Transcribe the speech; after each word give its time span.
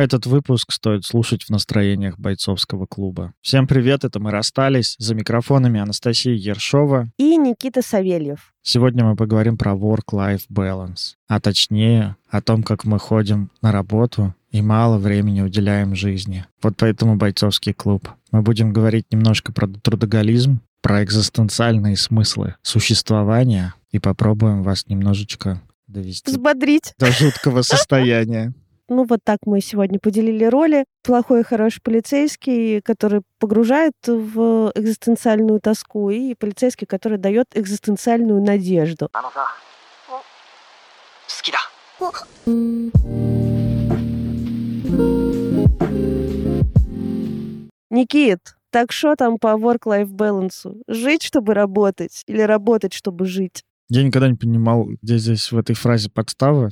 Этот 0.00 0.24
выпуск 0.24 0.72
стоит 0.72 1.04
слушать 1.04 1.42
в 1.42 1.50
настроениях 1.50 2.18
бойцовского 2.18 2.86
клуба. 2.86 3.34
Всем 3.42 3.66
привет, 3.66 4.02
это 4.02 4.18
мы 4.18 4.30
расстались. 4.30 4.96
За 4.98 5.14
микрофонами 5.14 5.78
Анастасия 5.78 6.32
Ершова 6.32 7.10
и 7.18 7.36
Никита 7.36 7.82
Савельев. 7.82 8.54
Сегодня 8.62 9.04
мы 9.04 9.14
поговорим 9.14 9.58
про 9.58 9.72
work-life 9.72 10.44
balance, 10.50 11.16
а 11.28 11.38
точнее 11.38 12.16
о 12.30 12.40
том, 12.40 12.62
как 12.62 12.86
мы 12.86 12.98
ходим 12.98 13.50
на 13.60 13.72
работу 13.72 14.34
и 14.50 14.62
мало 14.62 14.96
времени 14.96 15.42
уделяем 15.42 15.94
жизни. 15.94 16.46
Вот 16.62 16.76
поэтому 16.78 17.16
бойцовский 17.16 17.74
клуб. 17.74 18.08
Мы 18.32 18.40
будем 18.40 18.72
говорить 18.72 19.04
немножко 19.10 19.52
про 19.52 19.68
трудоголизм, 19.68 20.60
про 20.80 21.04
экзистенциальные 21.04 21.98
смыслы 21.98 22.54
существования 22.62 23.74
и 23.90 23.98
попробуем 23.98 24.62
вас 24.62 24.86
немножечко 24.88 25.60
довести 25.88 26.30
Взбодрить. 26.30 26.94
до 26.98 27.12
жуткого 27.12 27.60
состояния. 27.60 28.54
Ну, 28.92 29.04
вот 29.04 29.20
так 29.22 29.38
мы 29.46 29.60
сегодня 29.60 30.00
поделили 30.00 30.44
роли. 30.44 30.84
Плохой 31.04 31.40
и 31.40 31.44
хороший 31.44 31.80
полицейский, 31.80 32.80
который 32.80 33.22
погружает 33.38 33.94
в 34.04 34.72
экзистенциальную 34.74 35.60
тоску, 35.60 36.10
и 36.10 36.34
полицейский, 36.34 36.88
который 36.88 37.16
дает 37.16 37.46
экзистенциальную 37.54 38.42
надежду. 38.42 39.08
Никит, 47.90 48.40
так 48.70 48.90
что 48.90 49.14
там 49.14 49.38
по 49.38 49.56
work-life 49.56 50.08
balance? 50.08 50.82
Жить, 50.88 51.22
чтобы 51.22 51.54
работать? 51.54 52.24
Или 52.26 52.42
работать, 52.42 52.92
чтобы 52.92 53.26
жить? 53.26 53.62
Я 53.90 54.04
никогда 54.04 54.28
не 54.28 54.36
понимал, 54.36 54.88
где 55.02 55.18
здесь 55.18 55.50
в 55.50 55.58
этой 55.58 55.74
фразе 55.74 56.10
подстава 56.10 56.70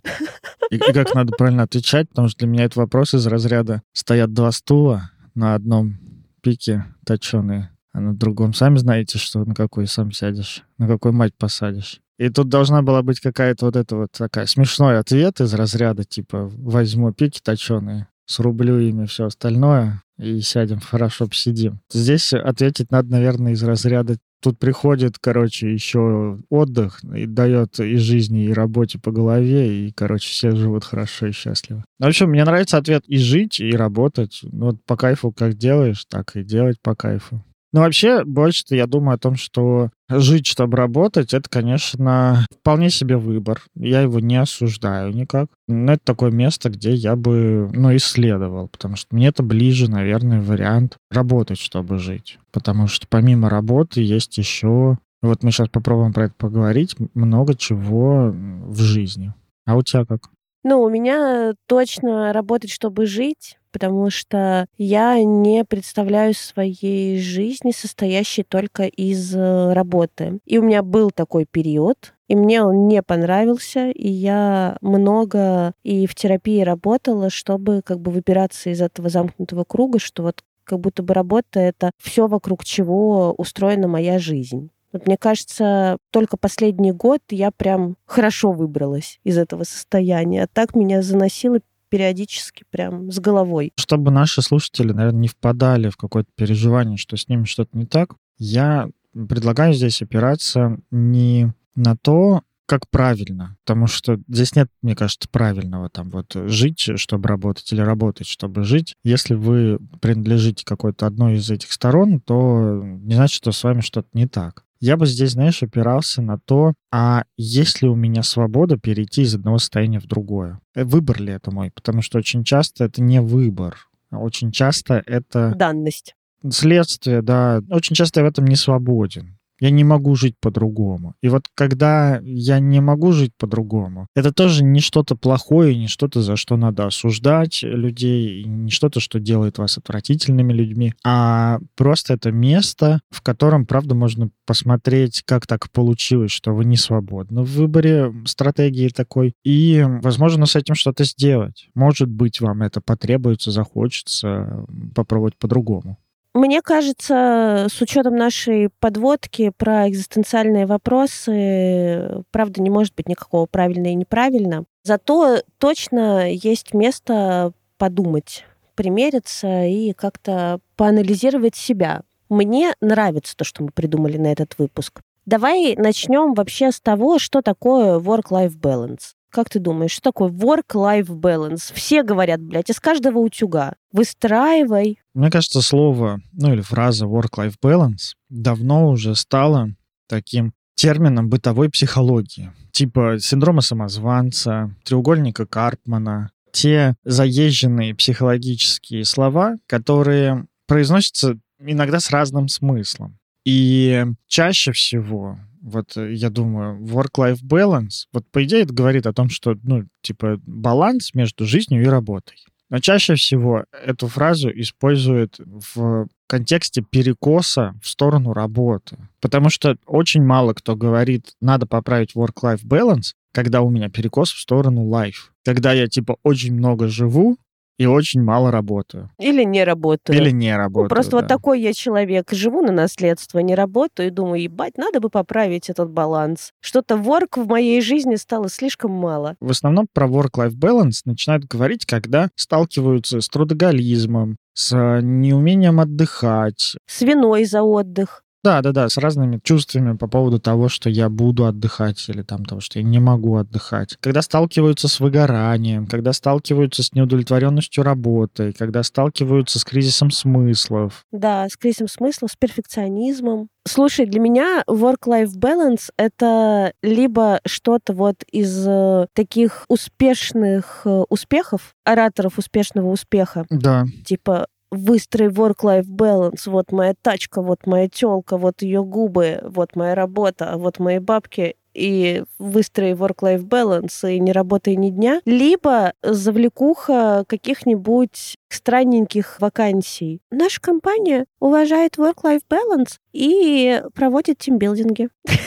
и, 0.71 0.77
и 0.77 0.93
как 0.93 1.15
надо 1.15 1.33
правильно 1.37 1.65
отвечать, 1.65 2.09
потому 2.09 2.29
что 2.29 2.39
для 2.39 2.47
меня 2.49 2.65
это 2.65 2.79
вопрос 2.79 3.13
из 3.13 3.27
разряда 3.27 3.83
«стоят 3.93 4.33
два 4.33 4.53
стула, 4.53 5.11
на 5.35 5.55
одном 5.55 5.99
пике 6.43 6.85
точеные, 7.05 7.71
а 7.93 8.01
на 8.01 8.15
другом 8.15 8.55
сами 8.55 8.77
знаете, 8.77 9.19
что 9.19 9.45
на 9.45 9.55
какой 9.55 9.89
сам 9.89 10.13
сядешь, 10.13 10.63
на 10.79 10.87
какой 10.87 11.11
мать 11.11 11.35
посадишь». 11.37 12.01
И 12.19 12.29
тут 12.29 12.49
должна 12.49 12.83
была 12.83 13.03
быть 13.03 13.19
какая-то 13.19 13.67
вот 13.67 13.75
эта 13.75 13.97
вот 13.97 14.13
такая 14.13 14.47
смешной 14.47 14.99
ответ 14.99 15.41
из 15.41 15.53
разряда 15.55 16.05
типа 16.05 16.49
«возьму 16.55 17.13
пики 17.13 17.41
точеные, 17.43 18.07
срублю 18.27 18.79
ими 18.79 19.07
все 19.07 19.27
остальное, 19.27 20.03
и 20.19 20.41
сядем, 20.41 20.79
хорошо 20.79 21.27
посидим. 21.27 21.81
Здесь 21.93 22.33
ответить 22.33 22.93
надо, 22.93 23.11
наверное, 23.11 23.53
из 23.53 23.63
разряда 23.63 24.19
Тут 24.41 24.59
приходит, 24.59 25.19
короче, 25.19 25.73
еще 25.73 26.39
отдых 26.49 27.03
и 27.03 27.27
дает 27.27 27.81
и 27.81 27.97
жизни, 27.97 28.45
и 28.45 28.53
работе 28.53 28.99
по 28.99 29.11
голове, 29.11 29.87
и, 29.89 29.93
короче, 29.93 30.29
все 30.29 30.55
живут 30.55 30.85
хорошо 30.85 31.27
и 31.27 31.33
счастливо. 31.33 31.85
В 31.99 32.07
общем, 32.07 32.31
мне 32.31 32.45
нравится 32.45 32.79
ответ 32.79 33.03
и 33.09 33.17
жить, 33.17 33.59
и 33.59 33.73
работать. 33.73 34.41
Ну, 34.45 34.67
вот 34.67 34.85
по 34.85 34.97
кайфу 34.97 35.33
как 35.33 35.55
делаешь, 35.55 36.05
так 36.05 36.37
и 36.37 36.45
делать 36.45 36.81
по 36.81 36.95
кайфу. 36.95 37.45
Ну, 37.73 37.81
вообще, 37.81 38.25
больше-то 38.25 38.75
я 38.75 38.87
думаю 38.87 39.17
о 39.17 39.19
том, 39.19 39.37
что 39.37 39.91
жить, 40.09 40.47
чтобы 40.47 40.79
работать, 40.79 41.35
это, 41.35 41.51
конечно, 41.51 42.47
вполне 42.61 42.89
себе 42.89 43.19
выбор. 43.19 43.63
Я 43.75 44.01
его 44.01 44.21
не 44.21 44.37
осуждаю 44.37 45.13
никак. 45.15 45.49
Но 45.67 45.93
это 45.93 46.03
такое 46.03 46.31
место, 46.31 46.71
где 46.71 46.95
я 46.95 47.15
бы, 47.15 47.69
ну, 47.73 47.95
исследовал, 47.97 48.69
потому 48.69 48.97
что 48.97 49.15
мне 49.15 49.29
это 49.29 49.43
ближе, 49.43 49.91
наверное, 49.91 50.41
вариант 50.41 50.97
работать, 51.11 51.59
чтобы 51.59 51.99
жить. 51.99 52.39
Потому 52.53 52.87
что 52.87 53.07
помимо 53.09 53.51
работы 53.51 54.03
есть 54.03 54.39
еще... 54.39 54.97
Вот 55.21 55.43
мы 55.43 55.51
сейчас 55.51 55.69
попробуем 55.69 56.13
про 56.13 56.27
это 56.27 56.35
поговорить. 56.39 56.95
Много 57.15 57.57
чего 57.57 58.31
в 58.33 58.81
жизни. 58.81 59.35
А 59.67 59.77
у 59.77 59.83
тебя 59.83 60.05
как? 60.05 60.21
Ну, 60.63 60.81
у 60.81 60.89
меня 60.89 61.55
точно 61.67 62.33
работать, 62.33 62.71
чтобы 62.71 63.07
жить, 63.07 63.58
потому 63.71 64.11
что 64.11 64.67
я 64.77 65.23
не 65.23 65.65
представляю 65.65 66.35
своей 66.35 67.19
жизни, 67.19 67.73
состоящей 67.73 68.43
только 68.43 68.85
из 68.85 69.35
э, 69.35 69.73
работы. 69.73 70.39
И 70.45 70.59
у 70.59 70.63
меня 70.63 70.83
был 70.83 71.11
такой 71.11 71.47
период, 71.47 72.15
и 72.29 72.37
мне 72.37 72.63
он 72.63 72.89
не 72.89 73.03
понравился, 73.03 73.91
и 73.91 74.09
я 74.09 74.77
много 74.81 75.73
и 75.83 76.07
в 76.07 76.15
терапии 76.15 76.61
работала, 76.61 77.31
чтобы 77.31 77.83
как 77.83 78.01
бы 78.01 78.11
выбираться 78.11 78.71
из 78.71 78.81
этого 78.81 79.09
замкнутого 79.09 79.65
круга, 79.65 79.99
что 79.99 80.23
вот 80.25 80.43
как 80.65 80.81
будто 80.81 81.03
бы 81.03 81.15
работа— 81.15 81.61
это 81.61 81.91
все, 81.99 82.27
вокруг 82.27 82.65
чего 82.65 83.33
устроена 83.33 83.89
моя 83.89 84.19
жизнь. 84.19 84.71
Вот 84.93 85.07
мне 85.07 85.17
кажется, 85.19 85.99
только 86.11 86.37
последний 86.37 86.93
год 86.93 87.21
я 87.31 87.51
прям 87.51 87.97
хорошо 88.07 88.53
выбралась 88.53 89.21
из 89.23 89.37
этого 89.37 89.65
состояния. 89.65 90.45
А 90.45 90.47
так 90.47 90.75
меня 90.75 91.03
заносило 91.03 91.61
периодически 91.89 92.65
прям 92.71 93.11
с 93.11 93.19
головой. 93.19 93.73
Чтобы 93.77 94.11
наши 94.11 94.43
слушатели, 94.43 94.93
наверное, 94.93 95.21
не 95.21 95.29
впадали 95.29 95.89
в 95.91 95.97
какое-то 95.97 96.31
переживание, 96.35 96.97
что 96.97 97.17
с 97.17 97.29
ними 97.29 97.45
что-то 97.45 97.77
не 97.77 97.87
так, 97.87 98.15
я 98.39 98.89
предлагаю 99.13 99.75
здесь 99.75 100.03
опираться 100.03 100.79
не 100.91 101.53
на 101.75 101.97
то, 101.97 102.43
как 102.69 102.89
правильно, 102.91 103.57
потому 103.65 103.87
что 103.87 104.21
здесь 104.29 104.55
нет, 104.55 104.69
мне 104.83 104.95
кажется, 104.95 105.27
правильного 105.31 105.89
там 105.89 106.11
вот 106.11 106.35
жить, 106.35 106.91
чтобы 106.97 107.27
работать, 107.27 107.73
или 107.73 107.81
работать, 107.81 108.27
чтобы 108.27 108.63
жить. 108.63 108.95
Если 109.05 109.35
вы 109.35 109.79
принадлежите 110.03 110.67
какой-то 110.67 111.07
одной 111.07 111.37
из 111.37 111.51
этих 111.51 111.73
сторон, 111.73 112.21
то 112.21 112.83
не 112.85 113.15
значит, 113.15 113.37
что 113.37 113.53
с 113.53 113.65
вами 113.65 113.81
что-то 113.81 114.09
не 114.13 114.29
так. 114.29 114.65
Я 114.81 114.97
бы 114.97 115.07
здесь, 115.07 115.33
знаешь, 115.33 115.63
опирался 115.63 116.23
на 116.23 116.39
то, 116.39 116.75
а 116.93 117.25
есть 117.37 117.83
ли 117.83 117.89
у 117.89 117.97
меня 117.97 118.23
свобода 118.23 118.77
перейти 118.79 119.23
из 119.23 119.35
одного 119.35 119.59
состояния 119.59 119.99
в 119.99 120.07
другое? 120.07 120.61
Э, 120.75 120.85
выбор 120.85 121.21
ли 121.21 121.33
это 121.33 121.51
мой? 121.51 121.73
Потому 121.73 122.01
что 122.01 122.19
очень 122.19 122.45
часто 122.45 122.85
это 122.85 123.03
не 123.03 123.21
выбор. 123.21 123.77
Очень 124.11 124.53
часто 124.53 125.03
это... 125.07 125.53
Данность. 125.57 126.15
Следствие, 126.49 127.23
да. 127.23 127.61
Очень 127.71 127.97
часто 127.97 128.21
я 128.21 128.27
в 128.27 128.29
этом 128.29 128.47
не 128.47 128.57
свободен. 128.57 129.38
Я 129.61 129.71
не 129.71 129.85
могу 129.85 130.15
жить 130.15 130.35
по-другому. 130.41 131.15
И 131.23 131.29
вот 131.29 131.49
когда 131.55 132.21
я 132.23 132.61
не 132.61 132.81
могу 132.81 133.13
жить 133.13 133.33
по-другому, 133.39 134.07
это 134.15 134.33
тоже 134.33 134.65
не 134.65 134.81
что-то 134.81 135.17
плохое, 135.17 135.77
не 135.77 135.89
что-то, 135.89 136.23
за 136.23 136.37
что 136.37 136.57
надо 136.57 136.87
осуждать 136.87 137.63
людей, 137.63 138.45
не 138.45 138.71
что-то, 138.71 139.01
что 139.01 139.21
делает 139.21 139.59
вас 139.59 139.79
отвратительными 139.79 140.53
людьми, 140.53 140.95
а 141.05 141.59
просто 141.77 142.15
это 142.15 142.31
место, 142.31 143.01
в 143.11 143.23
котором, 143.23 143.67
правда, 143.67 143.95
можно 143.95 144.31
посмотреть, 144.47 145.23
как 145.25 145.47
так 145.47 145.71
получилось, 145.71 146.31
что 146.31 146.55
вы 146.55 146.65
не 146.65 146.77
свободны 146.77 147.43
в 147.43 147.51
выборе 147.51 148.13
стратегии 148.27 148.89
такой, 148.89 149.35
и, 149.45 149.85
возможно, 150.03 150.47
с 150.47 150.57
этим 150.57 150.75
что-то 150.75 151.05
сделать. 151.05 151.69
Может 151.75 152.09
быть, 152.09 152.41
вам 152.41 152.63
это 152.63 152.81
потребуется, 152.81 153.51
захочется 153.51 154.65
попробовать 154.95 155.37
по-другому. 155.37 155.99
Мне 156.39 156.63
кажется, 156.63 157.67
с 157.69 157.83
учетом 157.83 158.15
нашей 158.15 158.69
подводки 158.79 159.51
про 159.57 159.89
экзистенциальные 159.89 160.67
вопросы, 160.67 162.23
правда, 162.31 162.63
не 162.63 162.71
может 162.71 162.95
быть 162.95 163.09
никакого 163.09 163.47
правильно 163.47 163.89
и 163.89 163.97
неправильно. 163.97 164.65
Зато 164.85 165.39
точно 165.59 166.31
есть 166.31 166.75
место 166.75 167.53
подумать, 167.77 168.45
примериться 168.77 169.65
и 169.65 169.93
как-то 169.95 170.61
поанализировать 170.77 171.57
себя. 171.57 172.03
Мне 172.29 172.73
нравится 172.81 173.37
то, 173.37 173.43
что 173.43 173.65
мы 173.65 173.71
придумали 173.73 174.17
на 174.17 174.31
этот 174.31 174.57
выпуск. 174.59 175.01
Давай 175.27 175.75
начнем 175.75 176.35
вообще 176.35 176.71
с 176.71 176.81
того, 176.81 177.19
что 177.19 177.43
такое 177.43 177.99
work-life 177.99 178.57
balance. 178.61 179.17
Как 179.31 179.51
ты 179.51 179.59
думаешь, 179.59 179.93
что 179.93 180.11
такое 180.11 180.31
work-life 180.31 181.09
balance? 181.09 181.73
Все 181.75 182.03
говорят, 182.03 182.41
блядь, 182.41 182.71
из 182.71 182.81
каждого 182.81 183.19
утюга. 183.19 183.75
Выстраивай. 183.93 184.99
Мне 185.15 185.31
кажется, 185.31 185.61
слово, 185.61 186.21
ну 186.33 186.53
или 186.53 186.61
фраза 186.61 187.07
work-life 187.07 187.55
balance 187.63 188.15
давно 188.29 188.89
уже 188.89 189.15
стало 189.15 189.71
таким 190.09 190.53
термином 190.75 191.29
бытовой 191.29 191.69
психологии. 191.71 192.53
Типа 192.73 193.19
синдрома 193.19 193.61
самозванца, 193.61 194.75
треугольника 194.85 195.45
Карпмана. 195.47 196.31
Те 196.53 196.95
заезженные 197.05 197.95
психологические 197.95 199.05
слова, 199.05 199.57
которые 199.67 200.47
произносятся 200.67 201.39
иногда 201.59 202.01
с 202.01 202.11
разным 202.11 202.49
смыслом. 202.49 203.19
И 203.45 204.05
чаще 204.27 204.73
всего 204.73 205.39
вот 205.61 205.97
э, 205.97 206.15
я 206.15 206.31
думаю, 206.31 206.81
work-life 206.85 207.41
balance, 207.43 208.07
вот 208.13 208.25
по 208.31 208.45
идее 208.45 208.63
это 208.63 208.75
говорит 208.75 209.07
о 209.07 209.13
том, 209.13 209.29
что, 209.29 209.57
ну, 209.63 209.85
типа, 210.03 210.41
баланс 210.47 211.15
между 211.15 211.47
жизнью 211.47 211.83
и 211.83 211.87
работой. 211.87 212.37
Но 212.71 212.81
чаще 212.81 213.15
всего 213.15 213.65
эту 213.73 214.09
фразу 214.09 214.51
используют 214.51 215.39
в 215.39 216.07
контексте 216.27 216.83
перекоса 216.83 217.75
в 217.83 217.89
сторону 217.89 218.35
работы. 218.35 218.99
Потому 219.21 219.49
что 219.49 219.77
очень 219.87 220.23
мало 220.23 220.53
кто 220.53 220.77
говорит, 220.77 221.33
надо 221.41 221.67
поправить 221.67 222.15
work-life 222.15 222.63
balance, 222.65 223.15
когда 223.33 223.63
у 223.63 223.71
меня 223.71 223.89
перекос 223.89 224.33
в 224.33 224.41
сторону 224.41 224.87
life. 224.87 225.31
Когда 225.45 225.73
я, 225.73 225.87
типа, 225.89 226.17
очень 226.23 226.55
много 226.55 226.89
живу, 226.89 227.39
и 227.79 227.87
очень 227.87 228.23
мало 228.23 228.51
работаю. 228.51 229.11
Или 229.19 229.45
не 229.45 229.65
работаю. 229.65 230.19
Или 230.19 230.31
не 230.31 230.55
работаю. 230.55 230.85
Ну, 230.85 230.95
просто 230.95 231.13
да. 231.13 231.17
вот 231.19 231.29
такой 231.29 231.61
я 231.61 231.73
человек. 231.73 232.33
Живу 232.33 232.61
на 232.61 232.73
наследство, 232.73 233.39
не 233.39 233.55
работаю 233.55 234.09
и 234.09 234.11
думаю, 234.11 234.43
ебать, 234.43 234.77
надо 234.77 235.01
бы 235.01 235.09
поправить 235.09 235.71
этот 235.71 235.91
баланс. 235.91 236.51
Что-то 236.61 236.97
ворк 236.97 237.37
в 237.37 237.47
моей 237.47 237.81
жизни 237.81 238.17
стало 238.17 238.49
слишком 238.49 238.91
мало. 238.91 239.37
В 239.41 239.51
основном 239.51 239.87
про 239.93 240.09
work-life 240.09 240.57
balance 240.59 241.03
начинают 241.05 241.45
говорить, 241.45 241.87
когда 241.87 242.29
сталкиваются 242.35 243.21
с 243.21 243.29
трудоголизмом, 243.29 244.37
с 244.55 244.75
неумением 245.01 245.79
отдыхать, 245.79 246.77
С 246.87 247.03
виной 247.03 247.45
за 247.45 247.63
отдых. 247.63 248.25
Да, 248.45 248.63
да, 248.63 248.73
да, 248.73 248.89
с 248.89 248.97
разными 248.97 249.41
чувствами 249.43 249.97
по 249.97 250.07
поводу 250.07 250.39
того, 250.39 250.69
что 250.69 250.89
я 250.89 251.09
буду 251.09 251.47
отдыхать 251.47 252.09
или 252.09 252.23
там 252.23 252.45
того, 252.45 252.61
что 252.61 252.79
я 252.79 252.85
не 252.85 253.01
могу 253.01 253.37
отдыхать. 253.37 253.97
Когда 254.01 254.23
сталкиваются 254.23 254.89
с 254.89 255.01
выгоранием, 255.01 255.87
когда 255.87 256.13
сталкиваются 256.13 256.83
с 256.83 256.93
неудовлетворенностью 256.93 257.83
работой, 257.83 258.53
когда 258.53 258.83
сталкиваются 258.83 259.59
с 259.59 259.65
кризисом 259.65 260.11
смыслов. 260.11 261.05
Да, 261.11 261.49
с 261.49 261.57
кризисом 261.57 261.89
смысла, 261.89 262.29
с 262.29 262.37
перфекционизмом. 262.37 263.49
Слушай, 263.67 264.07
для 264.07 264.21
меня 264.21 264.63
work-life 264.69 265.37
balance— 265.37 265.91
это 265.99 266.73
либо 266.83 267.41
что-то 267.45 267.93
вот 267.93 268.23
из 268.31 268.67
э, 268.67 269.07
таких 269.13 269.67
успешных 269.69 270.83
э, 270.87 271.05
успехов, 271.11 271.75
ораторов 271.85 272.39
успешного 272.39 272.91
успеха, 272.91 273.45
Да, 273.51 273.85
типа 274.07 274.47
выстрой 274.71 275.29
work-life 275.29 275.87
balance, 275.87 276.43
вот 276.51 276.73
моя 276.73 276.95
тачка, 277.01 277.43
вот 277.43 277.67
моя 277.67 277.89
телка, 277.89 278.37
вот 278.39 278.63
ее 278.63 278.85
губы, 278.85 279.41
вот 279.45 279.77
моя 279.77 279.95
работа, 279.95 280.55
вот 280.57 280.79
мои 280.79 280.99
бабки, 280.99 281.57
и 281.75 282.25
выстрой 282.39 282.93
work-life 282.93 283.45
balance, 283.45 284.13
и 284.13 284.19
не 284.19 284.33
работай 284.33 284.75
ни 284.77 284.91
дня, 284.91 285.21
либо 285.27 285.93
завлекуха 286.03 287.25
каких-нибудь 287.29 288.38
странненьких 288.49 289.41
вакансий. 289.41 290.21
Наша 290.31 290.61
компания 290.61 291.27
уважает 291.41 291.97
work-life 291.97 292.43
balance 292.49 292.97
и 293.13 293.83
проводит 293.95 294.39
тимбилдинги. 294.39 295.09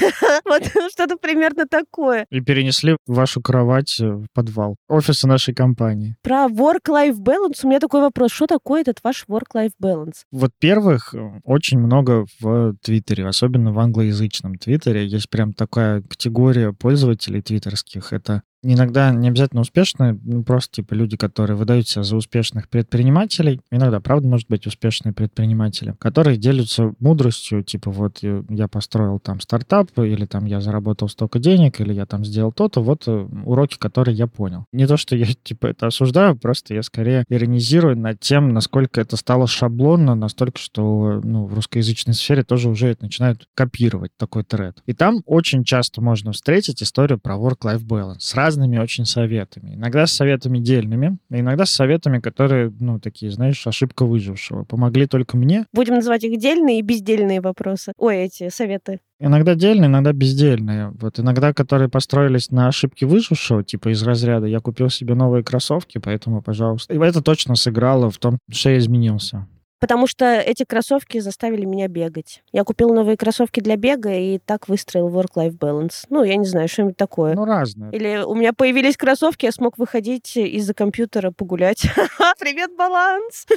Вот 0.45 0.63
что-то 0.92 1.18
примерно 1.18 1.65
такое. 1.65 2.25
и 2.30 2.42
перенесли 2.42 2.98
вашу 3.07 3.42
кровать 3.42 3.98
э, 4.00 4.09
в 4.09 4.25
подвал 4.33 4.75
офиса 4.89 5.27
нашей 5.27 5.53
компании. 5.53 6.15
Про 6.24 6.48
work-life 6.48 7.18
balance 7.18 7.59
у 7.63 7.68
меня 7.68 7.80
такой 7.80 8.01
вопрос. 8.01 8.31
Что 8.31 8.48
такое 8.48 8.81
этот 8.81 9.00
ваш 9.04 9.25
work-life 9.27 9.74
balance? 9.81 10.24
Вот 10.31 10.51
первых 10.59 11.13
э, 11.13 11.42
очень 11.44 11.80
много 11.80 12.25
в 12.39 12.75
Твиттере, 12.81 13.27
особенно 13.27 13.71
в 13.71 13.80
англоязычном 13.80 14.56
Твиттере. 14.56 15.06
Есть 15.06 15.30
прям 15.30 15.54
такая 15.54 16.01
категория 16.01 16.74
пользователей 16.74 17.42
твиттерских. 17.42 18.13
Это 18.13 18.44
иногда 18.63 19.11
не 19.11 19.29
обязательно 19.29 19.61
успешные, 19.61 20.19
ну, 20.23 20.43
просто 20.43 20.75
типа 20.77 20.93
люди, 20.93 21.17
которые 21.17 21.57
выдают 21.57 21.87
себя 21.87 22.03
за 22.03 22.15
успешных 22.15 22.69
предпринимателей. 22.69 23.61
Иногда, 23.71 23.99
правда, 23.99 24.27
может 24.27 24.47
быть, 24.49 24.67
успешные 24.67 25.13
предприниматели, 25.13 25.95
которые 25.99 26.37
делятся 26.37 26.93
мудростью, 26.99 27.63
типа 27.63 27.91
вот 27.91 28.19
э, 28.23 28.43
я 28.49 28.67
построил 28.67 29.19
там 29.19 29.39
стартап, 29.39 29.97
или 29.97 30.25
там 30.25 30.45
я 30.45 30.61
заработал 30.61 31.09
столько 31.09 31.39
денег, 31.39 31.79
или 31.81 31.93
я 31.93 32.05
там 32.05 32.23
сделал 32.23 32.51
то-то, 32.51 32.81
вот 32.81 33.07
э, 33.07 33.27
уроки, 33.45 33.77
которые 33.77 34.15
я 34.15 34.27
понял. 34.27 34.65
Не 34.71 34.87
то, 34.87 34.97
что 34.97 35.15
я 35.15 35.25
типа 35.43 35.67
это 35.67 35.87
осуждаю, 35.87 36.35
просто 36.35 36.73
я 36.73 36.83
скорее 36.83 37.25
иронизирую 37.29 37.97
над 37.97 38.19
тем, 38.19 38.53
насколько 38.53 39.01
это 39.01 39.17
стало 39.17 39.47
шаблонно, 39.47 40.15
настолько, 40.15 40.59
что 40.59 41.21
ну, 41.23 41.45
в 41.45 41.53
русскоязычной 41.53 42.13
сфере 42.13 42.43
тоже 42.43 42.69
уже 42.69 42.95
начинают 42.99 43.47
копировать 43.55 44.11
такой 44.17 44.43
тред. 44.43 44.77
И 44.85 44.93
там 44.93 45.21
очень 45.25 45.63
часто 45.63 46.01
можно 46.01 46.31
встретить 46.31 46.83
историю 46.83 47.19
про 47.19 47.35
work-life 47.35 47.83
balance 47.85 48.19
разными 48.51 48.77
очень 48.77 49.06
советами. 49.06 49.75
Иногда 49.75 50.06
с 50.06 50.12
советами 50.12 50.59
дельными, 50.59 51.18
а 51.30 51.39
иногда 51.39 51.65
с 51.65 51.71
советами, 51.71 52.19
которые, 52.19 52.71
ну, 52.80 53.00
такие, 53.00 53.31
знаешь, 53.31 53.65
ошибка 53.65 54.06
выжившего. 54.06 54.65
Помогли 54.65 55.07
только 55.07 55.38
мне. 55.38 55.65
Будем 55.74 55.95
называть 55.95 56.24
их 56.24 56.38
дельные 56.38 56.80
и 56.80 56.81
бездельные 56.81 57.39
вопросы. 57.39 57.94
Ой, 57.98 58.18
эти 58.18 58.50
советы. 58.50 59.00
Иногда 59.19 59.56
дельные, 59.56 59.88
иногда 59.88 60.12
бездельные. 60.12 60.92
Вот 61.00 61.19
иногда, 61.19 61.53
которые 61.53 61.89
построились 61.89 62.50
на 62.51 62.68
ошибке 62.68 63.06
выжившего, 63.06 63.63
типа 63.63 63.89
из 63.89 64.03
разряда 64.03 64.48
«я 64.48 64.59
купил 64.59 64.89
себе 64.89 65.13
новые 65.13 65.44
кроссовки, 65.44 66.00
поэтому, 66.00 66.42
пожалуйста». 66.42 66.94
И 66.94 67.00
это 67.00 67.21
точно 67.21 67.56
сыграло 67.56 68.09
в 68.09 68.18
том, 68.18 68.38
что 68.50 68.71
я 68.71 68.77
изменился. 68.77 69.47
Потому 69.81 70.06
что 70.06 70.39
эти 70.39 70.63
кроссовки 70.63 71.19
заставили 71.19 71.66
меня 71.66 71.88
бегать. 71.88 72.44
Я 72.54 72.63
купил 72.63 72.94
новые 72.94 73.18
кроссовки 73.18 73.60
для 73.60 73.78
бега 73.78 74.13
и 74.13 74.38
так 74.38 74.69
выстроил 74.69 75.10
work-life 75.10 75.57
balance. 75.57 76.06
Ну, 76.12 76.24
я 76.24 76.36
не 76.36 76.45
знаю, 76.45 76.68
что-нибудь 76.68 76.98
такое. 76.98 77.33
Ну, 77.33 77.45
разное. 77.45 77.89
Или 77.89 78.24
у 78.24 78.36
меня 78.36 78.54
появились 78.54 78.95
кроссовки, 78.95 79.45
я 79.45 79.51
смог 79.51 79.80
выходить 79.80 80.38
из-за 80.38 80.75
компьютера 80.75 81.31
погулять. 81.31 81.88
Привет, 82.39 82.69
баланс! 82.78 83.48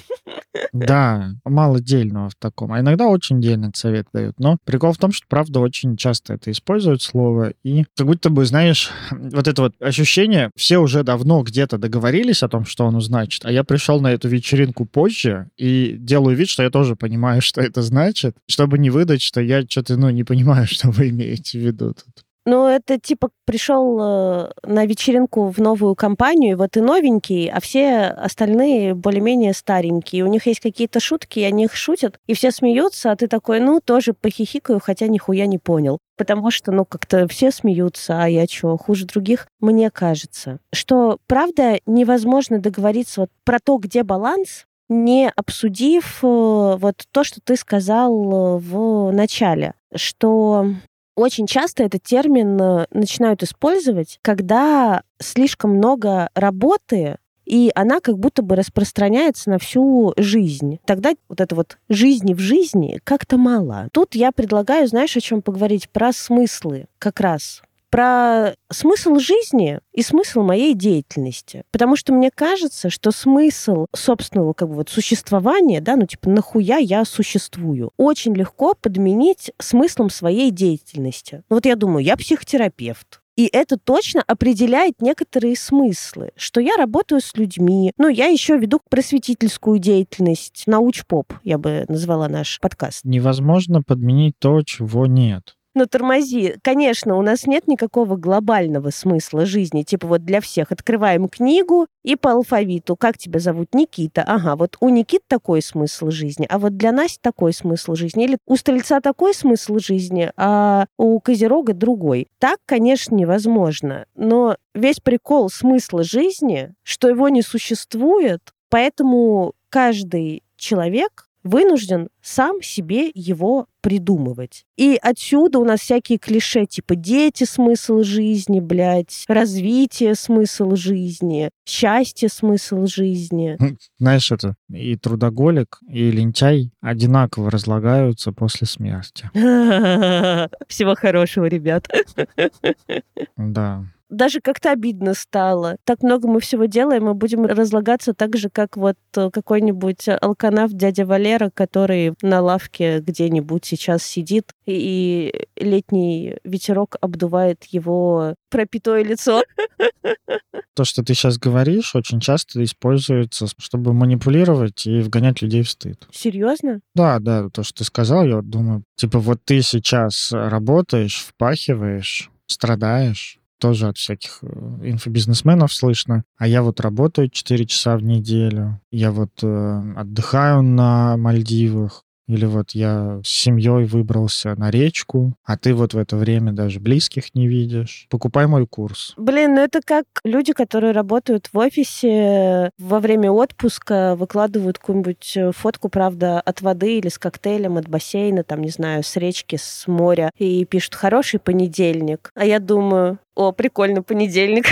Да, 0.72 1.32
мало 1.44 1.80
дельного 1.80 2.30
в 2.30 2.34
таком. 2.36 2.72
А 2.72 2.80
иногда 2.80 3.06
очень 3.06 3.42
дельный 3.42 3.72
совет 3.74 4.06
дают. 4.14 4.38
Но 4.38 4.56
прикол 4.64 4.94
в 4.94 4.98
том, 4.98 5.12
что, 5.12 5.26
правда, 5.28 5.60
очень 5.60 5.96
часто 5.98 6.34
это 6.34 6.50
используют 6.50 7.02
слово. 7.02 7.52
И 7.62 7.84
как 7.96 8.06
будто 8.06 8.30
бы, 8.30 8.46
знаешь, 8.46 8.90
вот 9.10 9.46
это 9.46 9.60
вот 9.60 9.74
ощущение, 9.78 10.50
все 10.56 10.78
уже 10.78 11.02
давно 11.02 11.42
где-то 11.42 11.76
договорились 11.76 12.42
о 12.42 12.48
том, 12.48 12.64
что 12.64 12.86
оно 12.86 13.00
значит, 13.00 13.44
а 13.44 13.52
я 13.52 13.62
пришел 13.62 14.00
на 14.00 14.12
эту 14.12 14.28
вечеринку 14.28 14.86
позже 14.86 15.50
и 15.58 15.98
делаю 16.14 16.36
вид, 16.36 16.48
что 16.48 16.62
я 16.62 16.70
тоже 16.70 16.94
понимаю, 16.94 17.42
что 17.48 17.60
это 17.60 17.82
значит, 17.82 18.36
чтобы 18.48 18.78
не 18.78 18.90
выдать, 18.90 19.22
что 19.22 19.40
я 19.40 19.62
что-то, 19.62 19.96
ну, 19.96 20.10
не 20.10 20.24
понимаю, 20.24 20.66
что 20.74 20.90
вы 20.90 21.08
имеете 21.08 21.58
в 21.58 21.62
виду 21.62 21.94
тут. 21.94 22.24
Ну, 22.46 22.68
это 22.68 23.00
типа 23.00 23.30
пришел 23.46 23.98
э, 23.98 24.50
на 24.64 24.84
вечеринку 24.84 25.48
в 25.48 25.58
новую 25.58 25.94
компанию, 25.94 26.58
вот 26.58 26.72
ты 26.72 26.82
новенький, 26.82 27.48
а 27.48 27.58
все 27.58 28.02
остальные 28.08 28.94
более-менее 28.94 29.54
старенькие. 29.54 30.24
У 30.24 30.26
них 30.26 30.46
есть 30.46 30.60
какие-то 30.60 31.00
шутки, 31.00 31.38
и 31.38 31.44
они 31.44 31.64
их 31.64 31.74
шутят, 31.74 32.18
и 32.26 32.34
все 32.34 32.50
смеются, 32.50 33.10
а 33.10 33.16
ты 33.16 33.28
такой, 33.28 33.60
ну, 33.60 33.80
тоже 33.82 34.12
похихикаю, 34.12 34.78
хотя 34.78 35.06
нихуя 35.06 35.46
не 35.46 35.56
понял. 35.56 35.98
Потому 36.18 36.50
что, 36.50 36.70
ну, 36.70 36.84
как-то 36.84 37.26
все 37.28 37.50
смеются, 37.50 38.22
а 38.22 38.28
я 38.28 38.44
что, 38.44 38.76
хуже 38.76 39.06
других? 39.06 39.48
Мне 39.60 39.90
кажется, 39.90 40.58
что, 40.70 41.16
правда, 41.26 41.78
невозможно 41.86 42.58
договориться 42.58 43.22
вот 43.22 43.30
про 43.44 43.58
то, 43.58 43.78
где 43.78 44.02
баланс, 44.02 44.66
не 44.88 45.30
обсудив 45.34 46.20
э, 46.22 46.26
вот 46.26 47.04
то, 47.10 47.24
что 47.24 47.40
ты 47.40 47.56
сказал 47.56 48.12
э, 48.12 48.58
в 48.58 49.10
начале, 49.12 49.74
что 49.94 50.66
очень 51.16 51.46
часто 51.46 51.84
этот 51.84 52.02
термин 52.02 52.60
э, 52.60 52.86
начинают 52.90 53.42
использовать, 53.42 54.18
когда 54.22 55.02
слишком 55.20 55.76
много 55.76 56.28
работы, 56.34 57.18
и 57.44 57.70
она 57.74 58.00
как 58.00 58.18
будто 58.18 58.42
бы 58.42 58.56
распространяется 58.56 59.50
на 59.50 59.58
всю 59.58 60.14
жизнь. 60.16 60.78
Тогда 60.86 61.12
вот 61.28 61.40
это 61.40 61.54
вот 61.54 61.78
жизни 61.88 62.34
в 62.34 62.38
жизни 62.38 63.00
как-то 63.04 63.36
мало. 63.36 63.88
Тут 63.92 64.14
я 64.14 64.32
предлагаю, 64.32 64.86
знаешь, 64.86 65.16
о 65.16 65.20
чем 65.20 65.42
поговорить? 65.42 65.90
Про 65.90 66.12
смыслы 66.12 66.86
как 66.98 67.20
раз 67.20 67.62
про 67.94 68.56
смысл 68.72 69.20
жизни 69.20 69.78
и 69.92 70.02
смысл 70.02 70.42
моей 70.42 70.74
деятельности. 70.74 71.62
Потому 71.70 71.94
что 71.94 72.12
мне 72.12 72.32
кажется, 72.34 72.90
что 72.90 73.12
смысл 73.12 73.86
собственного 73.94 74.52
как 74.52 74.68
бы 74.68 74.74
вот 74.74 74.88
существования, 74.88 75.80
да, 75.80 75.94
ну 75.94 76.04
типа 76.04 76.28
нахуя 76.28 76.78
я 76.78 77.04
существую, 77.04 77.92
очень 77.96 78.34
легко 78.34 78.74
подменить 78.74 79.52
смыслом 79.60 80.10
своей 80.10 80.50
деятельности. 80.50 81.44
Ну 81.48 81.54
вот 81.54 81.66
я 81.66 81.76
думаю, 81.76 82.04
я 82.04 82.16
психотерапевт, 82.16 83.20
и 83.36 83.48
это 83.52 83.78
точно 83.78 84.24
определяет 84.26 85.00
некоторые 85.00 85.56
смыслы, 85.56 86.32
что 86.34 86.60
я 86.60 86.76
работаю 86.76 87.20
с 87.20 87.36
людьми. 87.36 87.92
Ну, 87.96 88.08
я 88.08 88.26
еще 88.26 88.58
веду 88.58 88.80
просветительскую 88.90 89.78
деятельность, 89.78 90.64
научпоп, 90.66 91.32
я 91.44 91.58
бы 91.58 91.84
назвала 91.86 92.28
наш 92.28 92.58
подкаст. 92.58 93.04
Невозможно 93.04 93.82
подменить 93.82 94.34
то, 94.40 94.62
чего 94.62 95.06
нет. 95.06 95.54
Ну, 95.76 95.86
тормози. 95.86 96.54
Конечно, 96.62 97.16
у 97.16 97.22
нас 97.22 97.46
нет 97.48 97.66
никакого 97.66 98.16
глобального 98.16 98.90
смысла 98.90 99.44
жизни. 99.44 99.82
Типа 99.82 100.06
вот 100.06 100.24
для 100.24 100.40
всех 100.40 100.70
открываем 100.70 101.28
книгу 101.28 101.88
и 102.04 102.14
по 102.14 102.32
алфавиту. 102.32 102.94
Как 102.94 103.18
тебя 103.18 103.40
зовут? 103.40 103.74
Никита. 103.74 104.22
Ага, 104.22 104.54
вот 104.54 104.76
у 104.80 104.88
Никит 104.88 105.22
такой 105.26 105.62
смысл 105.62 106.10
жизни, 106.10 106.46
а 106.48 106.58
вот 106.60 106.76
для 106.76 106.92
Насти 106.92 107.18
такой 107.20 107.52
смысл 107.52 107.94
жизни. 107.94 108.24
Или 108.24 108.38
у 108.46 108.56
Стрельца 108.56 109.00
такой 109.00 109.34
смысл 109.34 109.78
жизни, 109.78 110.30
а 110.36 110.86
у 110.96 111.18
Козерога 111.18 111.74
другой. 111.74 112.28
Так, 112.38 112.58
конечно, 112.66 113.16
невозможно. 113.16 114.06
Но 114.14 114.56
весь 114.74 115.00
прикол 115.00 115.50
смысла 115.50 116.04
жизни, 116.04 116.72
что 116.84 117.08
его 117.08 117.28
не 117.28 117.42
существует, 117.42 118.54
поэтому 118.68 119.54
каждый 119.70 120.44
человек 120.56 121.23
вынужден 121.44 122.08
сам 122.22 122.62
себе 122.62 123.10
его 123.14 123.66
придумывать. 123.82 124.64
И 124.76 124.98
отсюда 125.00 125.58
у 125.58 125.64
нас 125.64 125.80
всякие 125.80 126.18
клише, 126.18 126.64
типа 126.64 126.96
дети— 126.96 127.44
смысл 127.44 128.02
жизни, 128.02 128.60
блядь, 128.60 129.24
развитие— 129.28 130.14
смысл 130.16 130.74
жизни, 130.74 131.50
счастье— 131.68 132.28
смысл 132.30 132.86
жизни. 132.86 133.58
Знаешь, 133.98 134.32
это 134.32 134.54
и 134.72 134.96
трудоголик, 134.96 135.78
и 135.86 136.10
лентяй 136.10 136.72
одинаково 136.80 137.50
разлагаются 137.50 138.32
после 138.32 138.66
смерти. 138.66 139.30
Всего 140.66 140.94
хорошего, 140.94 141.44
ребят. 141.44 141.86
Да. 143.36 143.84
Даже 144.10 144.40
как-то 144.40 144.70
обидно 144.70 145.14
стало. 145.14 145.76
Так 145.84 146.02
много 146.02 146.28
мы 146.28 146.40
всего 146.40 146.66
делаем, 146.66 147.04
мы 147.04 147.14
будем 147.14 147.46
разлагаться 147.46 148.14
так 148.14 148.36
же, 148.36 148.50
как 148.50 148.76
вот 148.76 148.96
э, 149.16 149.30
какой-нибудь 149.30 150.08
алканав 150.20 150.72
дядя 150.72 151.06
Валера, 151.06 151.50
который 151.52 152.14
на 152.22 152.40
лавке 152.40 153.00
где-нибудь 153.00 153.64
сейчас 153.64 154.02
сидит, 154.02 154.52
и 154.66 155.46
летний 155.56 156.36
ветерок 156.44 156.96
обдувает 157.00 157.64
его 157.64 158.34
пропитое 158.50 159.02
лицо. 159.02 159.42
То, 160.74 160.84
что 160.84 161.02
ты 161.04 161.14
сейчас 161.14 161.38
говоришь, 161.38 161.94
очень 161.94 162.20
часто 162.20 162.62
используется, 162.62 163.46
чтобы 163.58 163.92
манипулировать 163.92 164.86
и 164.86 165.00
вгонять 165.00 165.40
людей 165.40 165.62
в 165.62 165.70
стыд. 165.70 166.06
Серьезно? 166.12 166.80
Да, 166.94 167.18
да, 167.20 167.48
то, 167.48 167.62
что 167.62 167.78
ты 167.78 167.84
сказал, 167.84 168.24
я 168.26 168.36
вот 168.36 168.50
думаю, 168.50 168.84
типа 168.96 169.18
вот 169.18 169.38
ты 169.44 169.62
сейчас 169.62 170.32
работаешь, 170.32 171.24
впахиваешь, 171.28 172.30
страдаешь, 172.46 173.38
тоже 173.58 173.88
от 173.88 173.96
всяких 173.96 174.38
э, 174.42 174.46
инфобизнесменов 174.82 175.72
слышно. 175.72 176.24
А 176.36 176.46
я 176.46 176.62
вот 176.62 176.80
работаю 176.80 177.30
4 177.30 177.66
часа 177.66 177.96
в 177.96 178.02
неделю. 178.02 178.80
Я 178.90 179.10
вот 179.10 179.42
э, 179.42 179.92
отдыхаю 179.96 180.62
на 180.62 181.16
Мальдивах. 181.16 182.04
Или 182.26 182.46
вот 182.46 182.70
я 182.70 183.20
с 183.22 183.28
семьей 183.28 183.84
выбрался 183.84 184.54
на 184.56 184.70
речку, 184.70 185.34
а 185.44 185.58
ты 185.58 185.74
вот 185.74 185.94
в 185.94 185.98
это 185.98 186.16
время 186.16 186.52
даже 186.52 186.80
близких 186.80 187.34
не 187.34 187.46
видишь. 187.46 188.06
Покупай 188.10 188.46
мой 188.46 188.66
курс. 188.66 189.14
Блин, 189.16 189.54
ну 189.54 189.60
это 189.60 189.80
как 189.84 190.04
люди, 190.24 190.52
которые 190.52 190.92
работают 190.92 191.50
в 191.52 191.58
офисе 191.58 192.70
во 192.78 193.00
время 193.00 193.30
отпуска, 193.30 194.16
выкладывают 194.16 194.78
какую-нибудь 194.78 195.36
э, 195.36 195.52
фотку, 195.52 195.88
правда, 195.88 196.40
от 196.40 196.62
воды 196.62 196.98
или 196.98 197.08
с 197.08 197.18
коктейлем, 197.18 197.76
от 197.76 197.88
бассейна, 197.88 198.42
там, 198.42 198.62
не 198.62 198.70
знаю, 198.70 199.02
с 199.02 199.16
речки, 199.16 199.56
с 199.56 199.84
моря, 199.86 200.30
и 200.38 200.64
пишут 200.64 200.94
«хороший 200.94 201.40
понедельник». 201.40 202.30
А 202.34 202.44
я 202.44 202.58
думаю, 202.58 203.18
о, 203.34 203.52
прикольный 203.52 204.02
понедельник. 204.02 204.66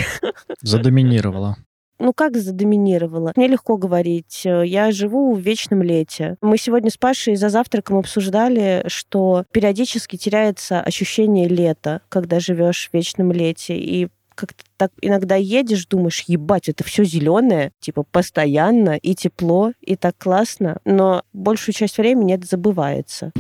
Задоминировала 0.63 1.57
ну 2.03 2.13
как 2.13 2.37
задоминировала? 2.37 3.33
Мне 3.37 3.47
легко 3.47 3.77
говорить. 3.77 4.43
Я 4.45 4.91
живу 4.93 5.35
в 5.35 5.39
вечном 5.39 5.83
лете. 5.83 6.37
Мы 6.41 6.59
сегодня 6.59 6.91
с 6.91 6.97
Пашей 6.97 7.37
за 7.37 7.49
завтраком 7.49 7.99
обсуждали, 7.99 8.85
что 8.87 9.45
периодически 9.53 10.17
теряется 10.17 10.81
ощущение 10.81 11.49
лета, 11.49 12.03
когда 12.09 12.41
живешь 12.41 12.89
в 12.91 12.95
вечном 12.95 13.33
лете. 13.33 13.77
И 13.79 14.09
как-то 14.35 14.65
так 14.77 14.91
иногда 15.01 15.37
едешь, 15.37 15.87
думаешь, 15.87 16.25
ебать, 16.27 16.69
это 16.69 16.85
все 16.85 17.05
зеленое, 17.05 17.73
типа 17.81 18.03
постоянно, 18.03 18.97
и 18.97 19.15
тепло, 19.15 19.73
и 19.81 19.95
так 19.95 20.17
классно, 20.19 20.79
но 20.85 21.23
большую 21.33 21.75
часть 21.75 21.99
времени 21.99 22.35
это 22.35 22.47
забывается. 22.47 23.33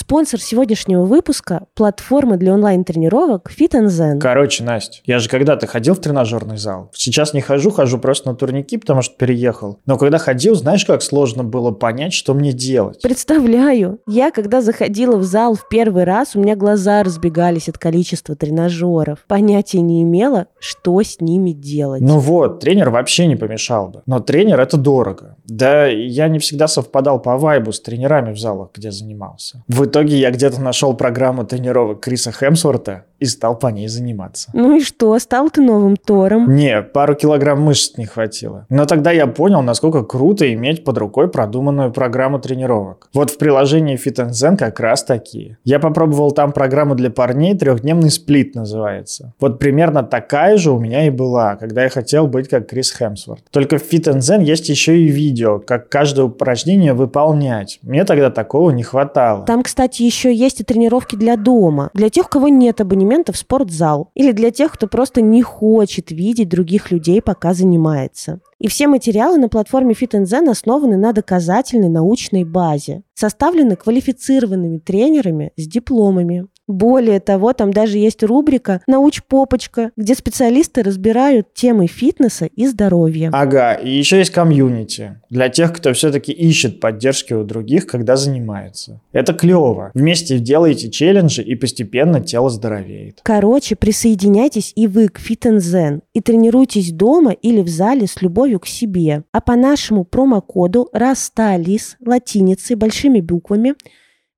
Спонсор 0.00 0.40
сегодняшнего 0.40 1.02
выпуска– 1.02 1.66
платформа 1.74 2.36
для 2.36 2.52
онлайн-тренировок 2.54 3.50
Fit 3.50 3.72
Zen. 3.86 4.20
Короче, 4.20 4.62
Настя, 4.62 5.00
я 5.06 5.18
же 5.18 5.28
когда-то 5.28 5.66
ходил 5.66 5.94
в 5.94 6.00
тренажерный 6.00 6.56
зал. 6.56 6.88
Сейчас 6.94 7.34
не 7.34 7.40
хожу, 7.40 7.72
хожу 7.72 7.98
просто 7.98 8.28
на 8.28 8.36
турники, 8.36 8.78
потому 8.78 9.02
что 9.02 9.16
переехал. 9.16 9.80
Но 9.86 9.98
когда 9.98 10.18
ходил, 10.18 10.54
знаешь, 10.54 10.84
как 10.84 11.02
сложно 11.02 11.42
было 11.42 11.72
понять, 11.72 12.12
что 12.12 12.32
мне 12.32 12.52
делать? 12.52 13.02
Представляю. 13.02 13.98
Я, 14.06 14.30
когда 14.30 14.60
заходила 14.60 15.16
в 15.16 15.24
зал 15.24 15.56
в 15.56 15.68
первый 15.68 16.04
раз, 16.04 16.36
у 16.36 16.40
меня 16.40 16.54
глаза 16.54 17.02
разбегались 17.02 17.68
от 17.68 17.76
количества 17.76 18.36
тренажеров. 18.36 19.24
Понятия 19.26 19.80
не 19.80 20.04
имела, 20.04 20.46
что 20.60 21.02
с 21.02 21.20
ними 21.20 21.50
делать. 21.50 22.02
Ну 22.02 22.20
вот, 22.20 22.60
тренер 22.60 22.90
вообще 22.90 23.26
не 23.26 23.34
помешал 23.34 23.88
бы. 23.88 24.02
Но 24.06 24.20
тренер– 24.20 24.60
это 24.60 24.76
дорого. 24.76 25.34
Да, 25.44 25.86
я 25.86 26.28
не 26.28 26.38
всегда 26.38 26.68
совпадал 26.68 27.20
по 27.20 27.36
вайбу 27.36 27.72
с 27.72 27.80
тренерами 27.80 28.32
в 28.32 28.38
залах, 28.38 28.68
где 28.72 28.92
занимался. 28.92 29.64
В 29.66 29.87
итоге 29.88 30.16
я 30.16 30.30
где-то 30.30 30.60
нашел 30.60 30.94
программу 30.94 31.44
тренировок 31.44 32.00
Криса 32.00 32.30
Хемсворта 32.30 33.04
и 33.18 33.24
стал 33.24 33.58
по 33.58 33.68
ней 33.68 33.88
заниматься. 33.88 34.50
Ну 34.52 34.76
и 34.76 34.80
что, 34.80 35.18
стал 35.18 35.50
ты 35.50 35.60
новым 35.60 35.96
Тором? 35.96 36.54
Не, 36.54 36.82
пару 36.82 37.14
килограмм 37.14 37.60
мышц 37.60 37.96
не 37.96 38.06
хватило. 38.06 38.66
Но 38.68 38.86
тогда 38.86 39.10
я 39.10 39.26
понял, 39.26 39.62
насколько 39.62 40.04
круто 40.04 40.52
иметь 40.54 40.84
под 40.84 40.98
рукой 40.98 41.28
продуманную 41.28 41.92
программу 41.92 42.38
тренировок. 42.38 43.08
Вот 43.12 43.30
в 43.30 43.38
приложении 43.38 43.98
Fit 43.98 44.30
Zen 44.30 44.56
как 44.56 44.78
раз 44.80 45.02
такие. 45.02 45.58
Я 45.64 45.80
попробовал 45.80 46.30
там 46.30 46.52
программу 46.52 46.94
для 46.94 47.10
парней, 47.10 47.56
трехдневный 47.56 48.10
сплит 48.10 48.54
называется. 48.54 49.32
Вот 49.40 49.58
примерно 49.58 50.02
такая 50.02 50.56
же 50.56 50.70
у 50.70 50.78
меня 50.78 51.06
и 51.06 51.10
была, 51.10 51.56
когда 51.56 51.84
я 51.84 51.88
хотел 51.88 52.26
быть 52.26 52.48
как 52.48 52.68
Крис 52.68 52.92
Хемсворт. 52.96 53.42
Только 53.50 53.78
в 53.78 53.92
Fit 53.92 54.12
Zen 54.18 54.44
есть 54.44 54.68
еще 54.68 54.98
и 54.98 55.08
видео, 55.08 55.58
как 55.58 55.88
каждое 55.88 56.26
упражнение 56.26 56.92
выполнять. 56.92 57.80
Мне 57.82 58.04
тогда 58.04 58.30
такого 58.30 58.70
не 58.70 58.82
хватало. 58.82 59.44
Там, 59.44 59.62
кстати, 59.62 59.77
еще 60.00 60.34
есть 60.34 60.60
и 60.60 60.64
тренировки 60.64 61.16
для 61.16 61.36
дома. 61.36 61.90
Для 61.94 62.10
тех, 62.10 62.26
у 62.26 62.28
кого 62.28 62.48
нет 62.48 62.80
абонемента 62.80 63.32
в 63.32 63.36
спортзал. 63.36 64.10
Или 64.14 64.32
для 64.32 64.50
тех, 64.50 64.72
кто 64.72 64.86
просто 64.86 65.20
не 65.20 65.42
хочет 65.42 66.10
видеть 66.10 66.48
других 66.48 66.90
людей, 66.90 67.22
пока 67.22 67.54
занимается. 67.54 68.40
И 68.58 68.68
все 68.68 68.88
материалы 68.88 69.38
на 69.38 69.48
платформе 69.48 69.94
Fit 69.94 70.16
основаны 70.50 70.96
на 70.96 71.12
доказательной 71.12 71.88
научной 71.88 72.44
базе, 72.44 73.02
составлены 73.14 73.76
квалифицированными 73.76 74.78
тренерами 74.78 75.52
с 75.56 75.66
дипломами. 75.66 76.46
Более 76.68 77.18
того, 77.18 77.54
там 77.54 77.72
даже 77.72 77.96
есть 77.96 78.22
рубрика 78.22 78.82
«Науч 78.86 79.22
попочка», 79.26 79.90
где 79.96 80.14
специалисты 80.14 80.82
разбирают 80.82 81.54
темы 81.54 81.86
фитнеса 81.86 82.44
и 82.44 82.66
здоровья. 82.66 83.30
Ага, 83.32 83.72
и 83.72 83.90
еще 83.90 84.18
есть 84.18 84.30
комьюнити 84.30 85.18
для 85.30 85.48
тех, 85.48 85.72
кто 85.72 85.94
все-таки 85.94 86.30
ищет 86.30 86.78
поддержки 86.78 87.32
у 87.32 87.42
других, 87.42 87.86
когда 87.86 88.16
занимается. 88.16 89.00
Это 89.12 89.32
клево. 89.32 89.90
Вместе 89.94 90.38
делаете 90.38 90.90
челленджи, 90.90 91.42
и 91.42 91.54
постепенно 91.54 92.20
тело 92.20 92.50
здоровеет. 92.50 93.20
Короче, 93.22 93.74
присоединяйтесь 93.74 94.72
и 94.76 94.86
вы 94.86 95.08
к 95.08 95.18
Fit 95.18 95.56
Zen 95.56 96.00
и 96.12 96.20
тренируйтесь 96.20 96.92
дома 96.92 97.32
или 97.32 97.62
в 97.62 97.68
зале 97.68 98.06
с 98.06 98.20
любовью 98.20 98.60
к 98.60 98.66
себе. 98.66 99.22
А 99.32 99.40
по 99.40 99.56
нашему 99.56 100.04
промокоду 100.04 100.90
«Расталис» 100.92 101.96
латиницей 102.04 102.76
большими 102.76 103.20
буквами– 103.20 103.72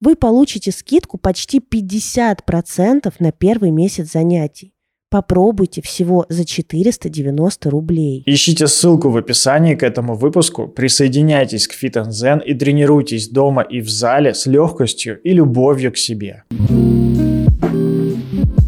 вы 0.01 0.17
получите 0.17 0.73
скидку 0.73 1.19
почти 1.19 1.59
50% 1.59 3.13
на 3.19 3.33
первый 3.33 3.71
месяц 3.71 4.13
занятий. 4.13 4.73
Попробуйте 5.11 5.83
всего 5.83 6.25
за 6.29 6.45
490 6.45 7.69
рублей. 7.69 8.23
Ищите 8.27 8.69
ссылку 8.69 9.11
в 9.11 9.17
описании 9.17 9.75
к 9.75 9.83
этому 9.83 10.15
выпуску, 10.15 10.69
присоединяйтесь 10.69 11.67
к 11.67 11.73
Fit 11.75 12.01
Zen 12.09 12.43
и 12.45 12.55
тренируйтесь 12.55 13.29
дома 13.29 13.63
и 13.63 13.81
в 13.81 13.91
зале 13.91 14.35
с 14.35 14.47
легкостью 14.47 15.21
и 15.21 15.33
любовью 15.33 15.93
к 15.93 15.99
себе. 15.99 16.45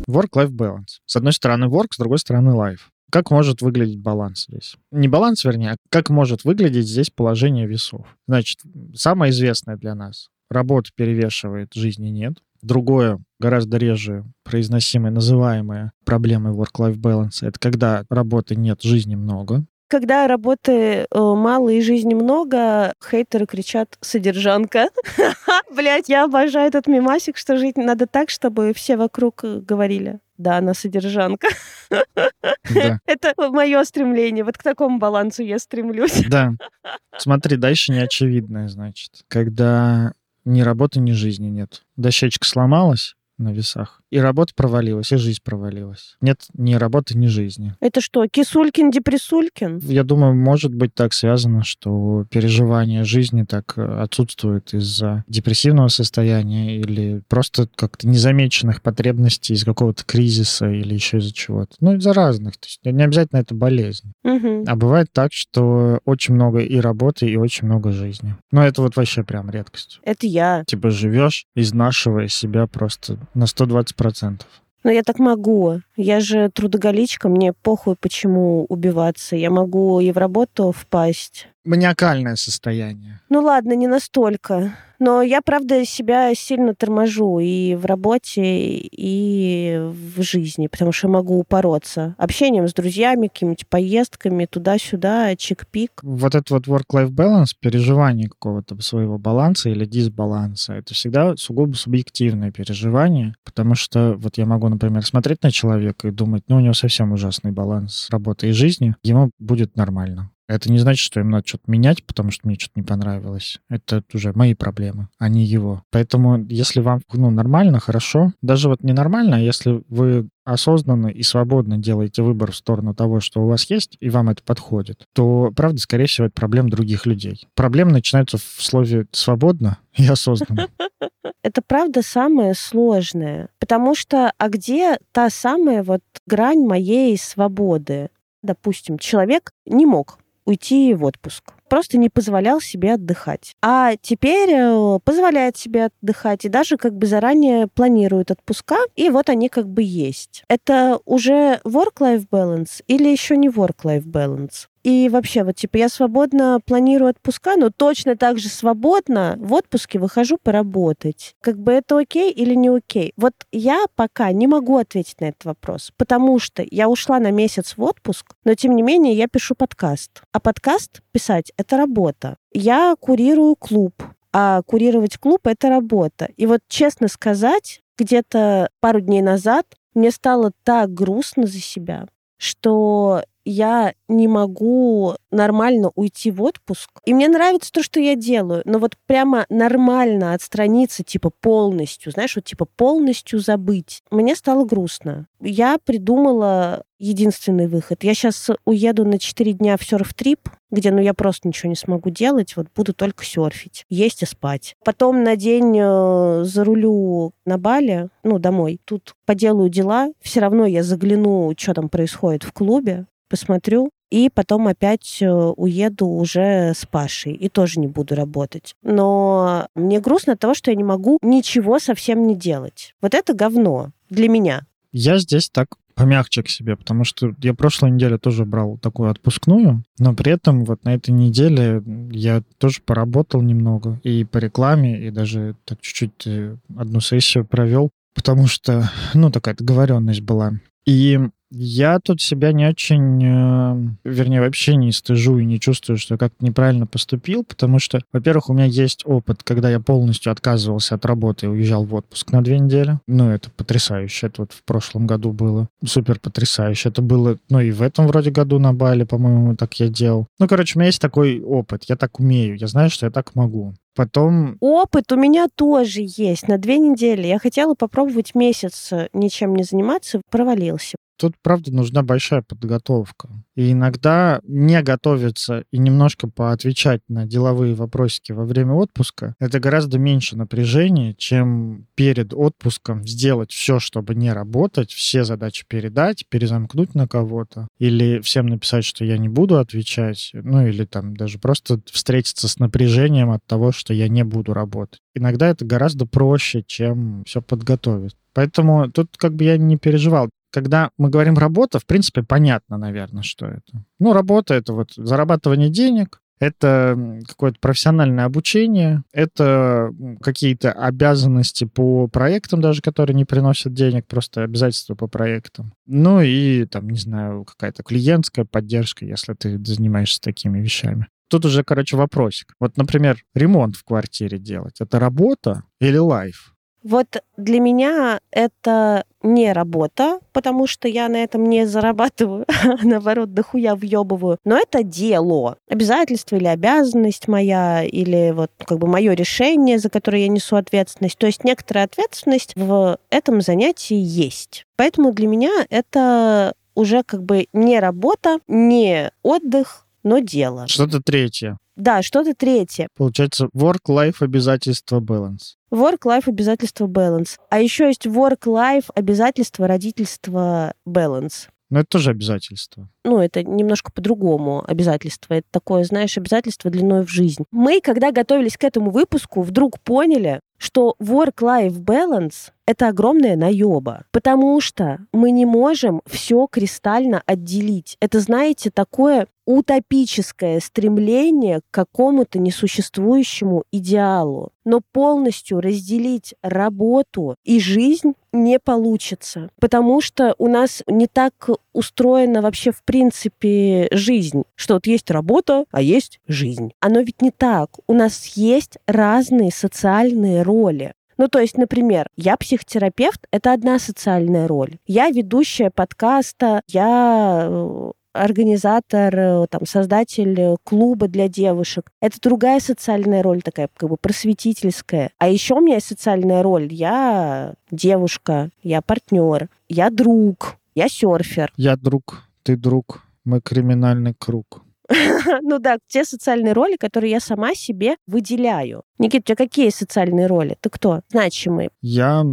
Work-life 0.08 0.50
balance. 0.50 0.98
С 1.06 1.16
одной 1.16 1.32
стороны 1.32 1.66
work, 1.66 1.92
с 1.92 1.98
другой 1.98 2.18
стороны 2.18 2.50
life. 2.50 2.80
Как 3.10 3.30
может 3.30 3.62
выглядеть 3.62 4.00
баланс 4.00 4.46
здесь? 4.48 4.76
Не 4.90 5.06
баланс, 5.06 5.44
вернее, 5.44 5.72
а 5.72 5.76
как 5.90 6.10
может 6.10 6.44
выглядеть 6.44 6.88
здесь 6.88 7.08
положение 7.08 7.66
весов? 7.66 8.06
Значит, 8.26 8.58
самое 8.94 9.30
известное 9.30 9.76
для 9.76 9.94
нас 9.94 10.28
работа 10.52 10.90
перевешивает, 10.94 11.74
жизни 11.74 12.08
нет. 12.08 12.34
Другое, 12.62 13.20
гораздо 13.40 13.76
реже 13.76 14.24
произносимое, 14.44 15.10
называемое 15.10 15.92
проблемой 16.04 16.52
work-life 16.52 16.96
balance, 16.96 17.46
это 17.46 17.58
когда 17.58 18.04
работы 18.08 18.54
нет, 18.54 18.82
жизни 18.82 19.16
много. 19.16 19.64
Когда 19.88 20.26
работы 20.26 20.72
э, 20.72 21.04
мало 21.12 21.68
и 21.68 21.82
жизни 21.82 22.14
много, 22.14 22.94
хейтеры 23.04 23.46
кричат 23.46 23.98
«содержанка». 24.00 24.88
Блять, 25.74 26.08
я 26.08 26.24
обожаю 26.24 26.68
этот 26.68 26.86
мимасик, 26.86 27.36
что 27.36 27.58
жить 27.58 27.76
надо 27.76 28.06
так, 28.06 28.30
чтобы 28.30 28.72
все 28.74 28.96
вокруг 28.96 29.44
э, 29.44 29.60
говорили 29.60 30.20
да, 30.42 30.58
она 30.58 30.74
содержанка. 30.74 31.48
Да. 31.90 32.98
Это 33.06 33.34
мое 33.36 33.82
стремление. 33.84 34.44
Вот 34.44 34.58
к 34.58 34.62
такому 34.62 34.98
балансу 34.98 35.42
я 35.42 35.58
стремлюсь. 35.58 36.24
Да. 36.28 36.52
Смотри, 37.16 37.56
дальше 37.56 37.92
неочевидное, 37.92 38.68
значит. 38.68 39.22
Когда 39.28 40.12
ни 40.44 40.60
работы, 40.60 41.00
ни 41.00 41.12
жизни 41.12 41.48
нет. 41.48 41.82
Дощечка 41.96 42.46
сломалась 42.46 43.14
на 43.38 43.52
весах, 43.52 44.00
и 44.10 44.18
работа 44.18 44.52
провалилась, 44.54 45.12
и 45.12 45.16
жизнь 45.16 45.40
провалилась. 45.42 46.16
Нет 46.20 46.42
ни 46.54 46.74
работы, 46.74 47.16
ни 47.16 47.26
жизни. 47.26 47.74
Это 47.80 48.00
что, 48.00 48.26
Кисулькин, 48.26 48.90
Депрессулькин? 48.90 49.78
Я 49.78 50.04
думаю, 50.04 50.34
может 50.34 50.74
быть 50.74 50.94
так 50.94 51.12
связано, 51.12 51.62
что 51.64 52.24
переживание 52.30 53.04
жизни 53.04 53.44
так 53.44 53.74
э, 53.76 53.82
отсутствует 53.82 54.74
из-за 54.74 55.24
депрессивного 55.28 55.88
состояния 55.88 56.78
или 56.78 57.22
просто 57.28 57.68
как-то 57.74 58.08
незамеченных 58.08 58.82
потребностей 58.82 59.54
из 59.54 59.64
какого-то 59.64 60.04
кризиса 60.04 60.68
или 60.68 60.94
еще 60.94 61.18
из-за 61.18 61.32
чего-то. 61.32 61.74
Ну, 61.80 61.96
из-за 61.96 62.12
разных. 62.12 62.56
То 62.58 62.66
есть 62.66 62.80
не 62.84 63.02
обязательно 63.02 63.40
это 63.40 63.54
болезнь. 63.54 64.12
Угу. 64.24 64.64
А 64.66 64.76
бывает 64.76 65.08
так, 65.12 65.32
что 65.32 66.00
очень 66.04 66.34
много 66.34 66.60
и 66.60 66.78
работы, 66.78 67.28
и 67.28 67.36
очень 67.36 67.66
много 67.66 67.92
жизни. 67.92 68.36
Но 68.50 68.64
это 68.64 68.82
вот 68.82 68.96
вообще 68.96 69.24
прям 69.24 69.50
редкость. 69.50 70.00
Это 70.02 70.26
я. 70.26 70.64
Типа 70.66 70.90
живешь, 70.90 71.46
изнашивая 71.54 72.28
себя 72.28 72.66
просто 72.66 73.18
на 73.34 73.46
120 73.46 73.96
процентов. 73.96 74.48
Но 74.84 74.90
я 74.90 75.02
так 75.02 75.18
могу. 75.18 75.80
Я 75.96 76.20
же 76.20 76.50
трудоголичка, 76.50 77.28
мне 77.28 77.52
похуй, 77.52 77.94
почему 77.94 78.64
убиваться. 78.68 79.36
Я 79.36 79.50
могу 79.50 80.00
и 80.00 80.10
в 80.10 80.18
работу 80.18 80.72
впасть. 80.72 81.48
Маниакальное 81.64 82.34
состояние. 82.34 83.20
Ну 83.28 83.42
ладно, 83.42 83.74
не 83.74 83.86
настолько. 83.86 84.74
Но 85.04 85.20
я, 85.20 85.42
правда, 85.42 85.84
себя 85.84 86.32
сильно 86.32 86.76
торможу 86.76 87.40
и 87.40 87.74
в 87.74 87.86
работе, 87.86 88.42
и 88.44 89.80
в 89.80 90.22
жизни, 90.22 90.68
потому 90.68 90.92
что 90.92 91.08
могу 91.08 91.40
упороться. 91.40 92.14
Общением 92.18 92.68
с 92.68 92.72
друзьями, 92.72 93.26
какими-то 93.26 93.66
поездками 93.66 94.46
туда-сюда, 94.46 95.34
чик-пик. 95.34 95.90
Вот 96.02 96.36
этот 96.36 96.50
вот 96.50 96.68
work-life 96.68 97.10
balance, 97.10 97.48
переживание 97.58 98.28
какого-то 98.28 98.80
своего 98.80 99.18
баланса 99.18 99.70
или 99.70 99.86
дисбаланса, 99.86 100.74
это 100.74 100.94
всегда 100.94 101.36
сугубо 101.36 101.74
субъективное 101.74 102.52
переживание, 102.52 103.34
потому 103.44 103.74
что 103.74 104.14
вот 104.16 104.38
я 104.38 104.46
могу, 104.46 104.68
например, 104.68 105.04
смотреть 105.04 105.42
на 105.42 105.50
человека 105.50 106.06
и 106.06 106.12
думать, 106.12 106.44
ну, 106.46 106.58
у 106.58 106.60
него 106.60 106.74
совсем 106.74 107.10
ужасный 107.10 107.50
баланс 107.50 108.06
работы 108.12 108.50
и 108.50 108.52
жизни, 108.52 108.94
ему 109.02 109.32
будет 109.40 109.74
нормально. 109.74 110.30
Это 110.52 110.70
не 110.70 110.78
значит, 110.78 111.00
что 111.00 111.18
им 111.18 111.30
надо 111.30 111.48
что-то 111.48 111.70
менять, 111.70 112.04
потому 112.04 112.30
что 112.30 112.46
мне 112.46 112.58
что-то 112.58 112.72
не 112.78 112.82
понравилось. 112.82 113.58
Это 113.70 114.04
уже 114.12 114.34
мои 114.34 114.52
проблемы, 114.52 115.08
а 115.18 115.30
не 115.30 115.44
его. 115.44 115.82
Поэтому, 115.90 116.44
если 116.46 116.80
вам 116.80 117.00
ну, 117.10 117.30
нормально, 117.30 117.80
хорошо. 117.80 118.34
Даже 118.42 118.68
вот 118.68 118.82
ненормально, 118.82 119.36
если 119.36 119.82
вы 119.88 120.28
осознанно 120.44 121.06
и 121.06 121.22
свободно 121.22 121.78
делаете 121.78 122.22
выбор 122.22 122.52
в 122.52 122.56
сторону 122.56 122.94
того, 122.94 123.20
что 123.20 123.40
у 123.40 123.48
вас 123.48 123.70
есть, 123.70 123.96
и 123.98 124.10
вам 124.10 124.28
это 124.28 124.42
подходит, 124.42 125.06
то, 125.14 125.50
правда, 125.56 125.78
скорее 125.78 126.04
всего, 126.04 126.26
это 126.26 126.34
проблем 126.34 126.68
других 126.68 127.06
людей. 127.06 127.48
Проблемы 127.54 127.92
начинаются 127.92 128.36
в 128.36 128.42
слове 128.62 129.06
«свободно» 129.12 129.78
и 129.96 130.06
«осознанно». 130.06 130.68
Это, 131.42 131.60
правда, 131.60 132.02
самое 132.02 132.54
сложное. 132.54 133.48
Потому 133.58 133.96
что, 133.96 134.32
а 134.36 134.48
где 134.48 134.98
та 135.10 135.28
самая 135.28 135.82
вот 135.82 136.02
грань 136.26 136.64
моей 136.64 137.18
свободы? 137.18 138.10
Допустим, 138.42 138.96
человек 138.98 139.50
не 139.66 139.84
мог 139.84 140.18
уйти 140.44 140.94
в 140.94 141.04
отпуск. 141.04 141.52
Просто 141.68 141.98
не 141.98 142.10
позволял 142.10 142.60
себе 142.60 142.94
отдыхать. 142.94 143.54
А 143.62 143.94
теперь 144.00 144.50
э, 144.52 144.98
позволяет 145.04 145.56
себе 145.56 145.86
отдыхать 145.86 146.44
и 146.44 146.48
даже 146.48 146.76
как 146.76 146.94
бы 146.94 147.06
заранее 147.06 147.66
планирует 147.66 148.30
отпуска, 148.30 148.76
и 148.94 149.08
вот 149.08 149.30
они 149.30 149.48
как 149.48 149.68
бы 149.68 149.82
есть. 149.82 150.44
Это 150.48 151.00
уже 151.04 151.60
work-life 151.64 152.26
balance 152.30 152.82
или 152.86 153.08
еще 153.08 153.36
не 153.36 153.48
work-life 153.48 154.04
balance? 154.04 154.66
И 154.82 155.08
вообще, 155.08 155.44
вот 155.44 155.56
типа 155.56 155.76
я 155.76 155.88
свободно 155.88 156.60
планирую 156.64 157.10
отпуска, 157.10 157.56
но 157.56 157.70
точно 157.70 158.16
так 158.16 158.38
же 158.38 158.48
свободно 158.48 159.36
в 159.38 159.52
отпуске 159.52 159.98
выхожу 159.98 160.38
поработать. 160.42 161.34
Как 161.40 161.58
бы 161.58 161.72
это 161.72 161.98
окей 161.98 162.32
или 162.32 162.54
не 162.54 162.68
окей? 162.68 163.12
Вот 163.16 163.34
я 163.52 163.84
пока 163.94 164.32
не 164.32 164.46
могу 164.46 164.78
ответить 164.78 165.20
на 165.20 165.26
этот 165.26 165.44
вопрос, 165.44 165.92
потому 165.96 166.38
что 166.38 166.64
я 166.68 166.88
ушла 166.88 167.20
на 167.20 167.30
месяц 167.30 167.76
в 167.76 167.82
отпуск, 167.82 168.34
но 168.44 168.54
тем 168.54 168.74
не 168.74 168.82
менее 168.82 169.14
я 169.14 169.28
пишу 169.28 169.54
подкаст. 169.54 170.22
А 170.32 170.40
подкаст 170.40 171.00
писать— 171.12 171.52
это 171.56 171.76
работа. 171.76 172.36
Я 172.52 172.96
курирую 172.98 173.54
клуб, 173.56 174.02
а 174.32 174.62
курировать 174.62 175.16
клуб— 175.18 175.40
это 175.46 175.68
работа. 175.68 176.28
И 176.36 176.46
вот 176.46 176.60
честно 176.68 177.06
сказать, 177.06 177.82
где-то 177.98 178.70
пару 178.80 179.00
дней 179.00 179.22
назад 179.22 179.66
мне 179.94 180.10
стало 180.10 180.52
так 180.64 180.92
грустно 180.92 181.46
за 181.46 181.60
себя, 181.60 182.06
что 182.38 183.22
я 183.44 183.94
не 184.08 184.28
могу 184.28 185.16
нормально 185.30 185.90
уйти 185.94 186.30
в 186.30 186.42
отпуск. 186.42 186.90
И 187.04 187.14
мне 187.14 187.28
нравится 187.28 187.72
то, 187.72 187.82
что 187.82 188.00
я 188.00 188.14
делаю, 188.14 188.62
но 188.64 188.78
вот 188.78 188.96
прямо 189.06 189.46
нормально 189.48 190.34
отстраниться, 190.34 191.02
типа 191.02 191.30
полностью, 191.30 192.12
знаешь, 192.12 192.36
вот 192.36 192.44
типа 192.44 192.66
полностью 192.66 193.38
забыть. 193.38 194.02
Мне 194.10 194.36
стало 194.36 194.64
грустно. 194.64 195.26
Я 195.40 195.78
придумала 195.84 196.84
единственный 197.02 197.66
выход. 197.66 198.04
Я 198.04 198.14
сейчас 198.14 198.48
уеду 198.64 199.04
на 199.04 199.18
4 199.18 199.52
дня 199.54 199.76
в 199.76 199.82
серф-трип, 199.82 200.48
где, 200.70 200.92
ну, 200.92 201.00
я 201.00 201.14
просто 201.14 201.48
ничего 201.48 201.68
не 201.68 201.76
смогу 201.76 202.10
делать, 202.10 202.56
вот 202.56 202.68
буду 202.74 202.94
только 202.94 203.24
серфить, 203.24 203.84
есть 203.90 204.22
и 204.22 204.26
спать. 204.26 204.76
Потом 204.84 205.24
на 205.24 205.36
день 205.36 205.76
э, 205.78 206.44
зарулю 206.44 207.32
на 207.44 207.58
Бали, 207.58 208.08
ну, 208.22 208.38
домой. 208.38 208.80
Тут 208.84 209.14
поделаю 209.26 209.68
дела, 209.68 210.10
все 210.20 210.40
равно 210.40 210.64
я 210.64 210.82
загляну, 210.82 211.52
что 211.56 211.74
там 211.74 211.88
происходит 211.88 212.44
в 212.44 212.52
клубе, 212.52 213.06
посмотрю, 213.32 213.88
и 214.10 214.28
потом 214.28 214.68
опять 214.68 215.22
э, 215.22 215.26
уеду 215.32 216.06
уже 216.06 216.74
с 216.74 216.84
Пашей 216.84 217.32
и 217.32 217.48
тоже 217.48 217.80
не 217.80 217.86
буду 217.86 218.14
работать. 218.14 218.74
Но 218.82 219.68
мне 219.74 220.00
грустно 220.00 220.34
от 220.34 220.38
того, 220.38 220.52
что 220.52 220.70
я 220.70 220.76
не 220.76 220.84
могу 220.84 221.18
ничего 221.22 221.78
совсем 221.78 222.26
не 222.26 222.36
делать. 222.36 222.94
Вот 223.00 223.14
это 223.14 223.32
говно 223.32 223.88
для 224.10 224.28
меня. 224.28 224.66
Я 224.92 225.16
здесь 225.16 225.48
так 225.48 225.76
помягче 225.94 226.42
к 226.42 226.50
себе, 226.50 226.76
потому 226.76 227.04
что 227.04 227.34
я 227.38 227.54
прошлую 227.54 227.94
неделю 227.94 228.18
тоже 228.18 228.44
брал 228.44 228.76
такую 228.76 229.10
отпускную, 229.10 229.82
но 229.98 230.14
при 230.14 230.32
этом 230.32 230.66
вот 230.66 230.84
на 230.84 230.94
этой 230.94 231.12
неделе 231.12 231.82
я 232.10 232.42
тоже 232.58 232.82
поработал 232.84 233.40
немного 233.40 233.98
и 234.02 234.24
по 234.24 234.36
рекламе, 234.36 235.06
и 235.06 235.10
даже 235.10 235.56
так 235.64 235.80
чуть-чуть 235.80 236.26
э, 236.26 236.56
одну 236.76 237.00
сессию 237.00 237.46
провел, 237.46 237.88
потому 238.14 238.46
что, 238.46 238.90
ну, 239.14 239.30
такая 239.30 239.54
договоренность 239.54 240.20
была. 240.20 240.52
И 240.84 241.18
я 241.54 242.00
тут 242.00 242.22
себя 242.22 242.52
не 242.52 242.66
очень, 242.66 243.22
э, 243.22 243.94
вернее, 244.04 244.40
вообще 244.40 244.74
не 244.74 244.90
стыжу 244.90 245.38
и 245.38 245.44
не 245.44 245.60
чувствую, 245.60 245.98
что 245.98 246.14
я 246.14 246.18
как-то 246.18 246.44
неправильно 246.44 246.86
поступил, 246.86 247.44
потому 247.44 247.78
что, 247.78 248.00
во-первых, 248.12 248.48
у 248.48 248.54
меня 248.54 248.64
есть 248.64 249.02
опыт, 249.04 249.42
когда 249.42 249.70
я 249.70 249.78
полностью 249.78 250.32
отказывался 250.32 250.94
от 250.94 251.04
работы 251.04 251.46
и 251.46 251.48
уезжал 251.48 251.84
в 251.84 251.94
отпуск 251.94 252.32
на 252.32 252.42
две 252.42 252.58
недели. 252.58 252.98
Ну, 253.06 253.28
это 253.28 253.50
потрясающе. 253.50 254.28
Это 254.28 254.42
вот 254.42 254.52
в 254.52 254.64
прошлом 254.64 255.06
году 255.06 255.32
было 255.32 255.68
супер 255.84 256.18
потрясающе. 256.18 256.88
Это 256.88 257.02
было, 257.02 257.38
ну, 257.50 257.60
и 257.60 257.70
в 257.70 257.82
этом 257.82 258.06
вроде 258.06 258.30
году 258.30 258.58
на 258.58 258.72
Бали, 258.72 259.04
по-моему, 259.04 259.54
так 259.54 259.74
я 259.74 259.88
делал. 259.88 260.26
Ну, 260.38 260.48
короче, 260.48 260.76
у 260.76 260.80
меня 260.80 260.86
есть 260.86 261.02
такой 261.02 261.40
опыт. 261.40 261.84
Я 261.86 261.96
так 261.96 262.18
умею. 262.18 262.56
Я 262.56 262.66
знаю, 262.66 262.88
что 262.88 263.06
я 263.06 263.12
так 263.12 263.34
могу. 263.34 263.74
Потом... 263.94 264.56
Опыт 264.60 265.12
у 265.12 265.16
меня 265.16 265.48
тоже 265.54 266.00
есть 266.02 266.48
на 266.48 266.56
две 266.56 266.78
недели. 266.78 267.26
Я 267.26 267.38
хотела 267.38 267.74
попробовать 267.74 268.34
месяц 268.34 268.90
э, 268.90 269.08
ничем 269.12 269.54
не 269.54 269.64
заниматься, 269.64 270.22
провалился. 270.30 270.96
Тут, 271.22 271.36
правда, 271.40 271.72
нужна 271.72 272.02
большая 272.02 272.42
подготовка. 272.42 273.28
И 273.54 273.70
иногда 273.70 274.40
не 274.42 274.82
готовиться 274.82 275.62
и 275.70 275.78
немножко 275.78 276.26
поотвечать 276.26 277.00
на 277.06 277.26
деловые 277.26 277.76
вопросики 277.76 278.32
во 278.32 278.44
время 278.44 278.72
отпуска, 278.72 279.36
это 279.38 279.60
гораздо 279.60 280.00
меньше 280.00 280.36
напряжения, 280.36 281.14
чем 281.14 281.86
перед 281.94 282.34
отпуском 282.34 283.06
сделать 283.06 283.52
все, 283.52 283.78
чтобы 283.78 284.16
не 284.16 284.32
работать, 284.32 284.90
все 284.90 285.22
задачи 285.22 285.64
передать, 285.68 286.26
перезамкнуть 286.28 286.96
на 286.96 287.06
кого-то, 287.06 287.68
или 287.78 288.18
всем 288.18 288.48
написать, 288.48 288.84
что 288.84 289.04
я 289.04 289.16
не 289.16 289.28
буду 289.28 289.58
отвечать, 289.58 290.30
ну 290.32 290.66
или 290.66 290.84
там 290.84 291.16
даже 291.16 291.38
просто 291.38 291.80
встретиться 291.86 292.48
с 292.48 292.58
напряжением 292.58 293.30
от 293.30 293.46
того, 293.46 293.70
что 293.70 293.94
я 293.94 294.08
не 294.08 294.24
буду 294.24 294.54
работать. 294.54 294.98
Иногда 295.14 295.50
это 295.50 295.64
гораздо 295.64 296.04
проще, 296.04 296.64
чем 296.66 297.22
все 297.24 297.40
подготовить. 297.40 298.16
Поэтому 298.34 298.90
тут 298.90 299.16
как 299.16 299.34
бы 299.34 299.44
я 299.44 299.56
не 299.56 299.76
переживал 299.76 300.30
когда 300.52 300.90
мы 300.98 301.08
говорим 301.08 301.36
работа, 301.38 301.78
в 301.78 301.86
принципе, 301.86 302.22
понятно, 302.22 302.76
наверное, 302.78 303.22
что 303.22 303.46
это. 303.46 303.84
Ну, 303.98 304.12
работа— 304.12 304.54
это 304.54 304.72
вот 304.72 304.92
зарабатывание 304.94 305.70
денег, 305.70 306.20
это 306.42 307.20
какое-то 307.28 307.58
профессиональное 307.60 308.24
обучение, 308.24 309.04
это 309.12 309.90
какие-то 310.20 310.72
обязанности 310.72 311.64
по 311.64 312.08
проектам 312.08 312.60
даже, 312.60 312.82
которые 312.82 313.14
не 313.14 313.24
приносят 313.24 313.74
денег, 313.74 314.06
просто 314.08 314.42
обязательства 314.42 314.96
по 314.96 315.06
проектам. 315.06 315.72
Ну 315.86 316.20
и 316.20 316.64
там, 316.66 316.90
не 316.90 316.98
знаю, 316.98 317.44
какая-то 317.44 317.84
клиентская 317.84 318.44
поддержка, 318.44 319.04
если 319.04 319.34
ты 319.34 319.64
занимаешься 319.64 320.20
такими 320.20 320.58
вещами. 320.58 321.06
Тут 321.30 321.46
уже, 321.46 321.62
короче, 321.62 321.96
вопросик. 321.96 322.54
Вот, 322.58 322.76
например, 322.76 323.22
ремонт 323.34 323.76
в 323.76 323.84
квартире 323.84 324.38
делать. 324.38 324.80
Это 324.80 324.98
работа 324.98 325.62
или 325.80 325.96
лайф? 325.96 326.51
Вот 326.82 327.22
для 327.36 327.60
меня 327.60 328.20
это 328.30 329.04
не 329.22 329.52
работа, 329.52 330.18
потому 330.32 330.66
что 330.66 330.88
я 330.88 331.08
на 331.08 331.22
этом 331.22 331.48
не 331.48 331.66
зарабатываю, 331.66 332.44
а 332.64 332.84
наоборот, 332.84 333.32
дохуя 333.32 333.74
въебываю. 333.74 334.38
Но 334.44 334.58
это 334.58 334.82
дело. 334.82 335.58
Обязательство 335.68 336.36
или 336.36 336.46
обязанность 336.46 337.28
моя, 337.28 337.84
или 337.84 338.32
вот 338.34 338.50
как 338.64 338.78
бы 338.78 338.86
мое 338.86 339.14
решение, 339.14 339.78
за 339.78 339.90
которое 339.90 340.22
я 340.22 340.28
несу 340.28 340.56
ответственность. 340.56 341.18
То 341.18 341.26
есть 341.26 341.44
некоторая 341.44 341.84
ответственность 341.84 342.52
в 342.56 342.98
этом 343.10 343.40
занятии 343.40 343.96
есть. 343.96 344.66
Поэтому 344.76 345.12
для 345.12 345.28
меня 345.28 345.52
это 345.70 346.54
уже 346.74 347.02
как 347.04 347.22
бы 347.22 347.46
не 347.52 347.78
работа, 347.80 348.38
не 348.48 349.10
отдых, 349.22 349.86
но 350.02 350.18
дело. 350.18 350.66
Что-то 350.68 351.00
третье. 351.00 351.58
Да, 351.76 352.02
что-то 352.02 352.34
третье. 352.34 352.88
Получается, 352.96 353.48
work-life 353.54 354.16
обязательство 354.20 355.00
balance. 355.00 355.56
Work-life 355.72 356.28
обязательство 356.28 356.86
balance. 356.86 357.38
А 357.48 357.60
еще 357.60 357.86
есть 357.86 358.06
work-life 358.06 358.86
обязательство 358.94 359.66
родительства 359.66 360.74
balance. 360.86 361.48
Но 361.70 361.80
это 361.80 361.88
тоже 361.88 362.10
обязательство. 362.10 362.90
Ну, 363.02 363.18
это 363.18 363.42
немножко 363.42 363.90
по-другому 363.90 364.62
обязательство. 364.66 365.32
Это 365.32 365.46
такое, 365.50 365.84
знаешь, 365.84 366.18
обязательство 366.18 366.70
длиной 366.70 367.06
в 367.06 367.08
жизнь. 367.08 367.44
Мы, 367.50 367.80
когда 367.80 368.12
готовились 368.12 368.58
к 368.58 368.64
этому 368.64 368.90
выпуску, 368.90 369.40
вдруг 369.40 369.80
поняли, 369.80 370.40
что 370.58 370.94
work-life 371.00 371.82
balance 371.82 372.50
это 372.66 372.88
огромная 372.88 373.36
наеба, 373.36 374.04
потому 374.12 374.60
что 374.60 374.98
мы 375.12 375.30
не 375.30 375.44
можем 375.44 376.02
все 376.06 376.46
кристально 376.50 377.22
отделить. 377.26 377.96
Это, 378.00 378.20
знаете, 378.20 378.70
такое 378.70 379.26
утопическое 379.44 380.60
стремление 380.60 381.60
к 381.60 381.64
какому-то 381.70 382.38
несуществующему 382.38 383.64
идеалу. 383.72 384.52
Но 384.64 384.80
полностью 384.92 385.60
разделить 385.60 386.34
работу 386.42 387.34
и 387.44 387.58
жизнь 387.58 388.12
не 388.32 388.60
получится, 388.60 389.50
потому 389.60 390.00
что 390.00 390.34
у 390.38 390.46
нас 390.46 390.82
не 390.86 391.08
так 391.08 391.50
устроена 391.72 392.40
вообще 392.40 392.70
в 392.70 392.82
принципе 392.84 393.88
жизнь, 393.90 394.44
что 394.54 394.74
вот 394.74 394.86
есть 394.86 395.10
работа, 395.10 395.64
а 395.72 395.82
есть 395.82 396.20
жизнь. 396.28 396.72
Оно 396.80 397.00
ведь 397.00 397.20
не 397.20 397.30
так. 397.30 397.70
У 397.88 397.94
нас 397.94 398.26
есть 398.36 398.78
разные 398.86 399.50
социальные 399.50 400.42
роли. 400.42 400.94
Ну, 401.18 401.28
то 401.28 401.38
есть, 401.38 401.56
например, 401.56 402.08
я 402.16 402.36
психотерапевт, 402.36 403.26
это 403.30 403.52
одна 403.52 403.78
социальная 403.78 404.48
роль. 404.48 404.78
Я 404.86 405.10
ведущая 405.10 405.70
подкаста, 405.70 406.62
я 406.68 407.46
э, 407.48 407.90
организатор, 408.12 409.14
э, 409.14 409.46
там, 409.48 409.66
создатель 409.66 410.38
э, 410.38 410.56
клуба 410.64 411.08
для 411.08 411.28
девушек. 411.28 411.90
Это 412.00 412.20
другая 412.20 412.60
социальная 412.60 413.22
роль 413.22 413.42
такая, 413.42 413.68
как 413.76 413.88
бы 413.88 413.96
просветительская. 413.96 415.10
А 415.18 415.28
еще 415.28 415.54
у 415.54 415.60
меня 415.60 415.76
есть 415.76 415.88
социальная 415.88 416.42
роль. 416.42 416.72
Я 416.72 417.54
девушка, 417.70 418.50
я 418.62 418.82
партнер, 418.82 419.48
я 419.68 419.90
друг, 419.90 420.56
я 420.74 420.88
серфер. 420.88 421.52
Я 421.56 421.76
друг, 421.76 422.22
ты 422.42 422.56
друг, 422.56 423.04
мы 423.24 423.40
криминальный 423.40 424.14
круг. 424.18 424.62
Ну 425.42 425.58
да, 425.58 425.78
те 425.86 426.04
социальные 426.04 426.52
роли, 426.52 426.76
которые 426.76 427.12
я 427.12 427.20
сама 427.20 427.54
себе 427.54 427.96
выделяю. 428.06 428.82
Никита, 428.98 429.18
у 429.18 429.26
тебя 429.34 429.36
какие 429.36 429.70
социальные 429.70 430.26
роли? 430.26 430.56
Ты 430.60 430.70
кто? 430.70 431.00
Значимый. 431.08 431.70
Я 431.80 432.24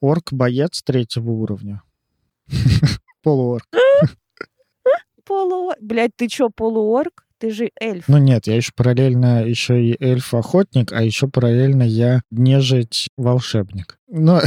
орк-боец 0.00 0.82
третьего 0.82 1.30
уровня. 1.30 1.82
Полуорк. 3.22 3.66
Полуорк. 5.24 5.78
Блядь, 5.80 6.16
ты 6.16 6.28
что, 6.28 6.50
полуорк? 6.50 7.24
Ты 7.38 7.50
же 7.50 7.70
эльф. 7.80 8.06
Ну 8.06 8.18
нет, 8.18 8.46
я 8.46 8.54
еще 8.54 8.70
параллельно 8.74 9.44
еще 9.44 9.82
и 9.82 9.96
эльф-охотник, 10.00 10.92
а 10.92 11.02
еще 11.02 11.26
параллельно 11.26 11.82
я 11.82 12.22
нежить-волшебник. 12.30 13.98
Ну, 14.06 14.38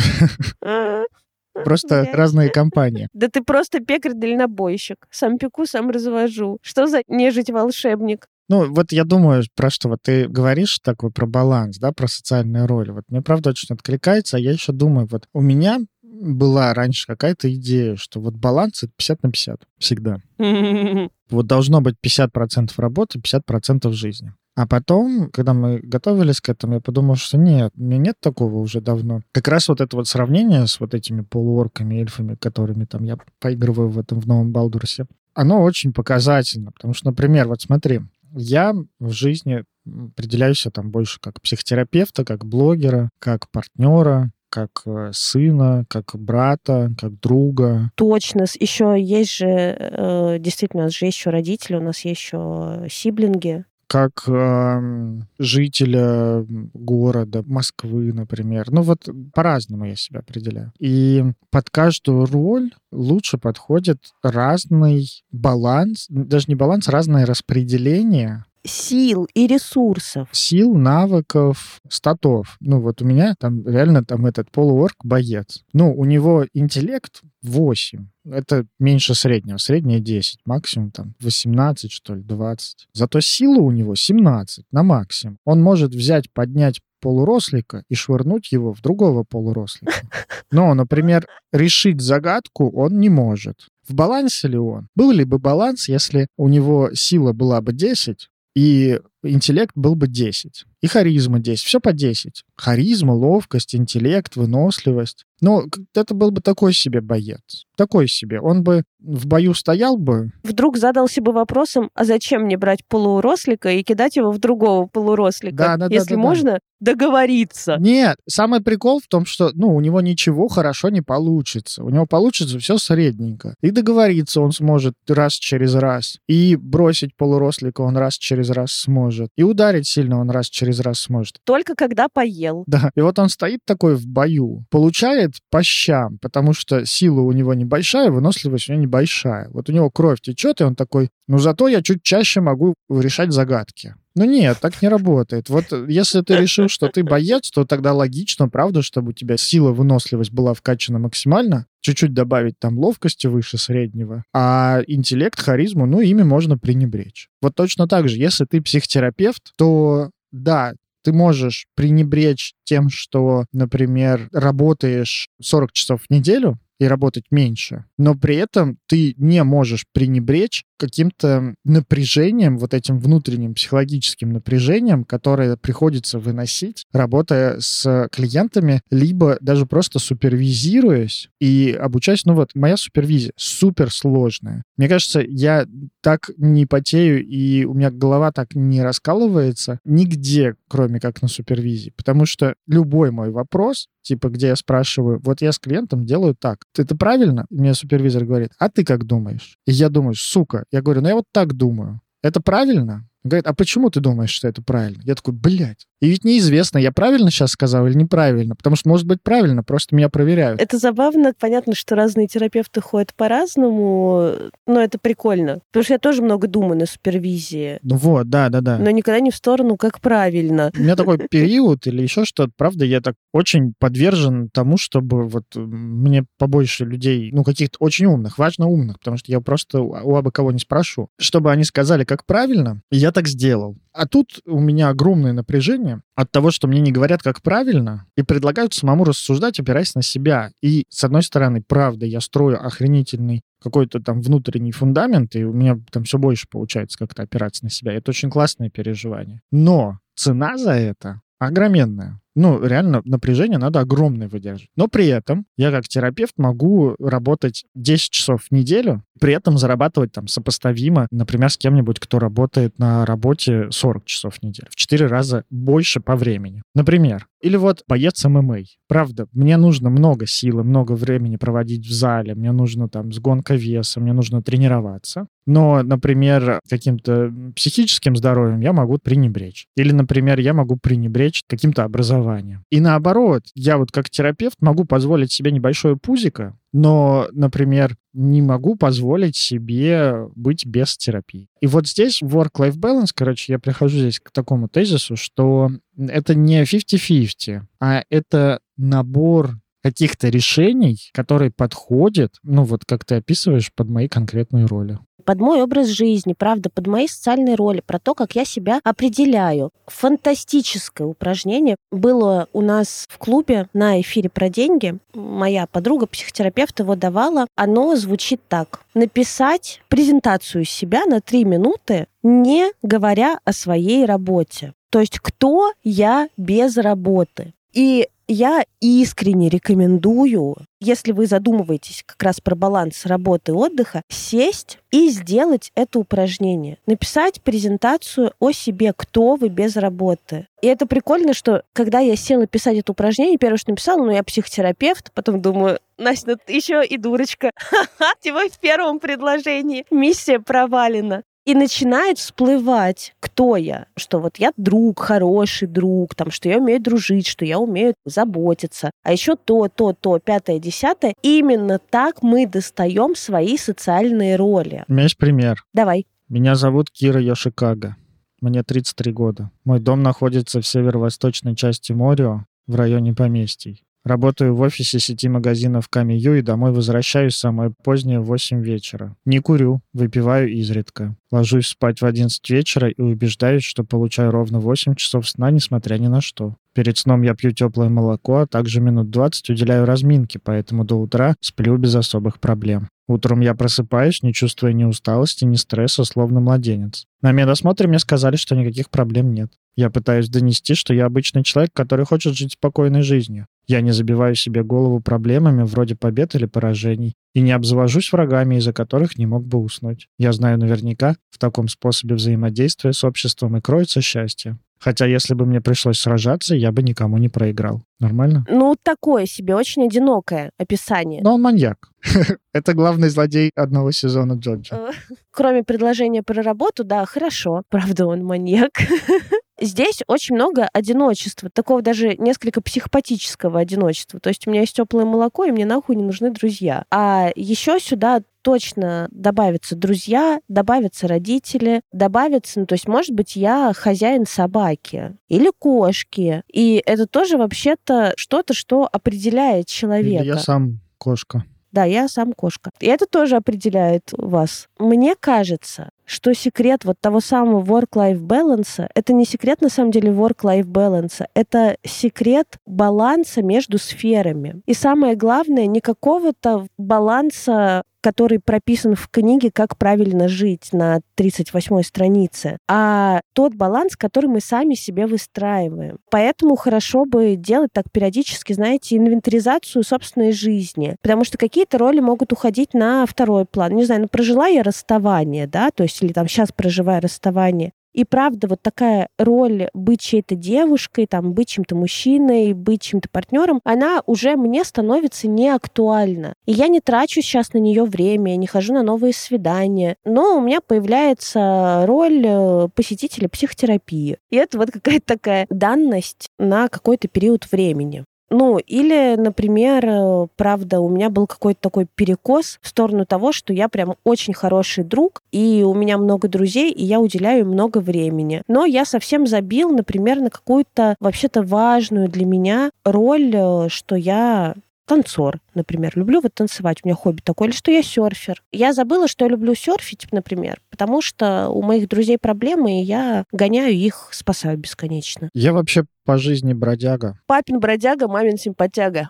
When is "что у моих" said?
531.02-531.88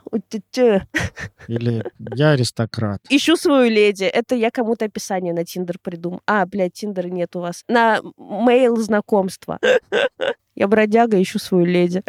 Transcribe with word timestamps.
Или 1.47 1.83
я 2.15 2.31
аристократ. 2.31 3.01
Ищу 3.09 3.35
свою 3.35 3.69
леди. 3.69 4.05
Это 4.05 4.35
я 4.35 4.49
кому-то 4.49 4.85
описание 4.85 5.33
на 5.33 5.43
Тиндер 5.43 5.77
придумал. 5.81 6.21
А, 6.25 6.45
блядь, 6.45 6.73
Тиндера 6.73 7.09
нет 7.09 7.35
у 7.35 7.41
вас. 7.41 7.63
На 7.67 7.99
мейл 8.17 8.77
знакомства. 8.77 9.59
Я 10.55 10.67
бродяга, 10.67 11.21
ищу 11.21 11.39
свою 11.39 11.65
леди. 11.65 12.03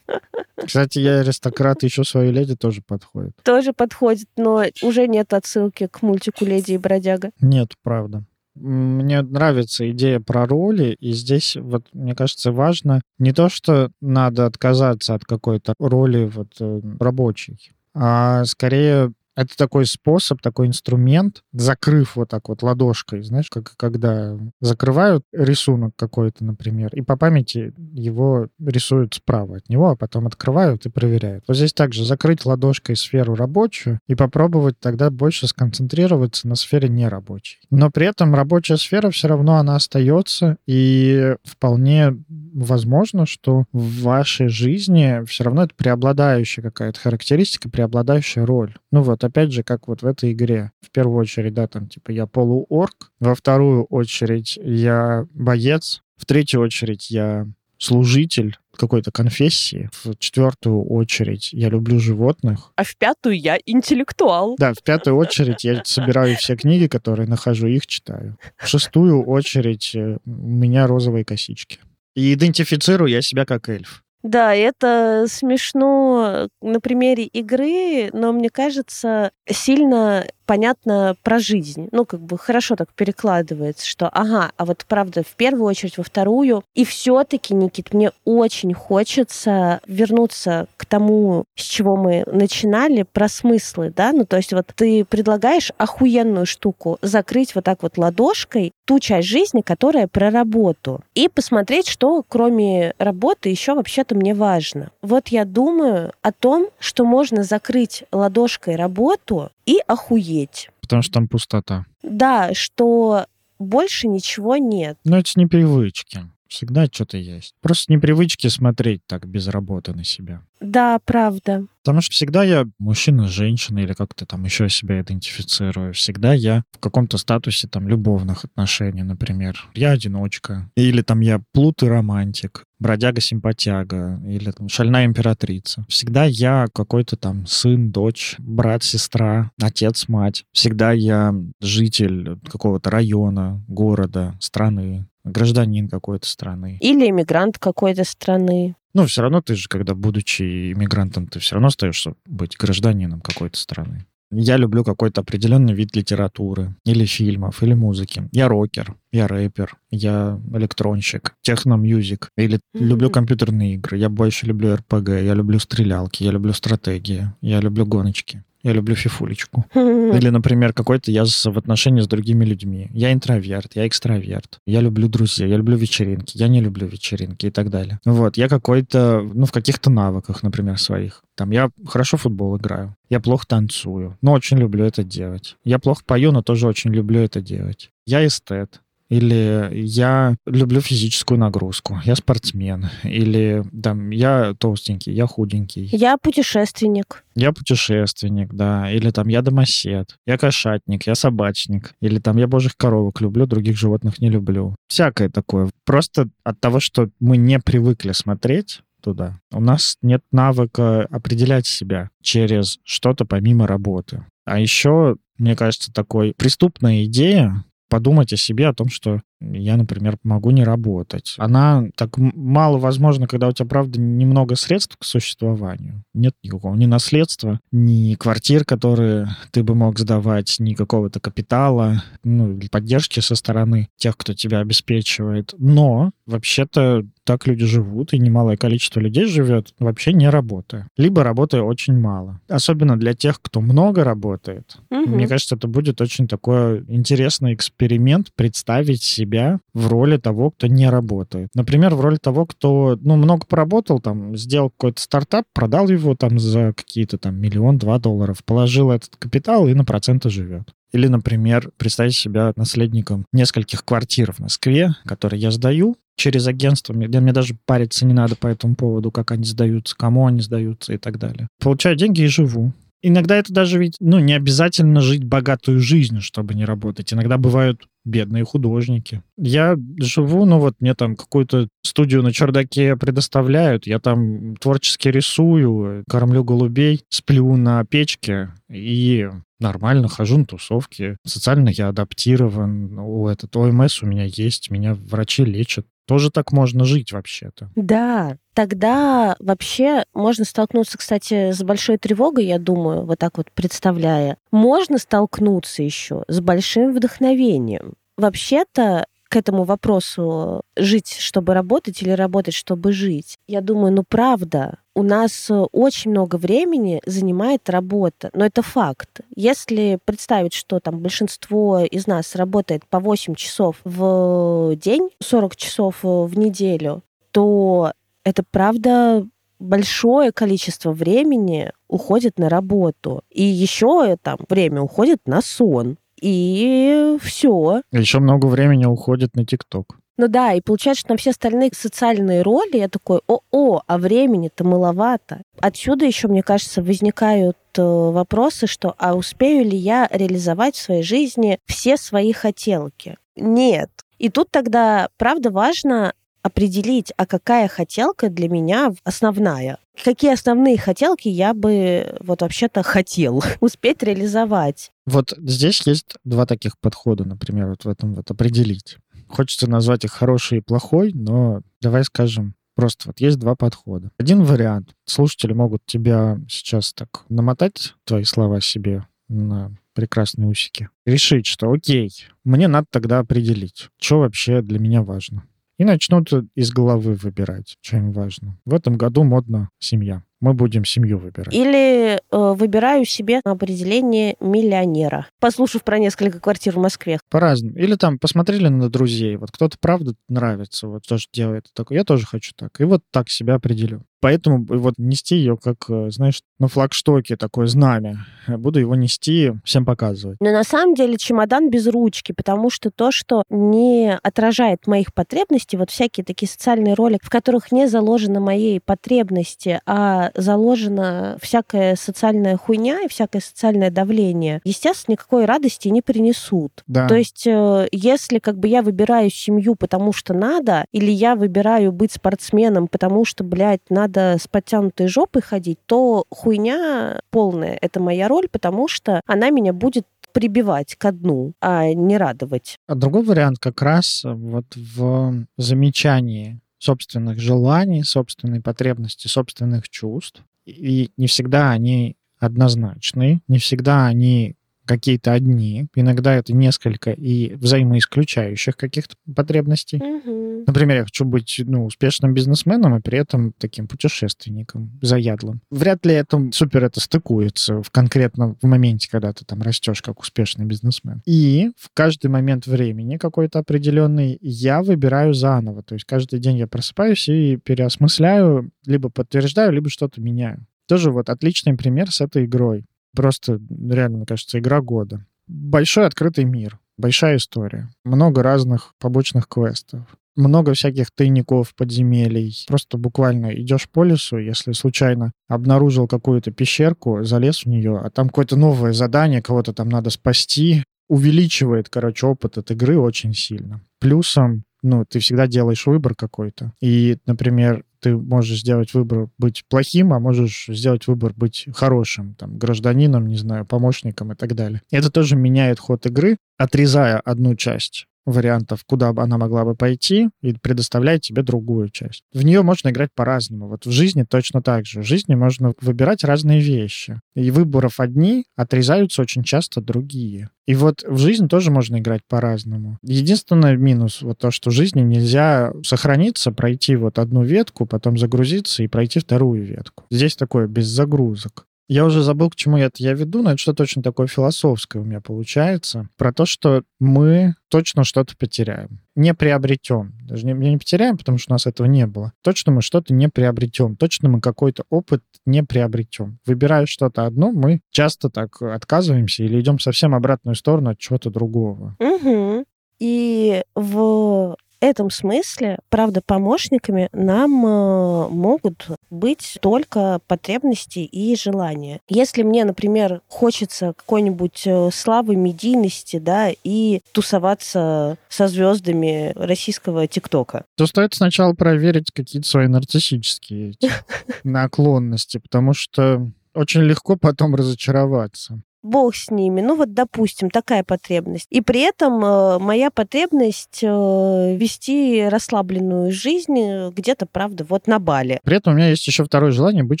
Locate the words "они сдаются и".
270.26-270.98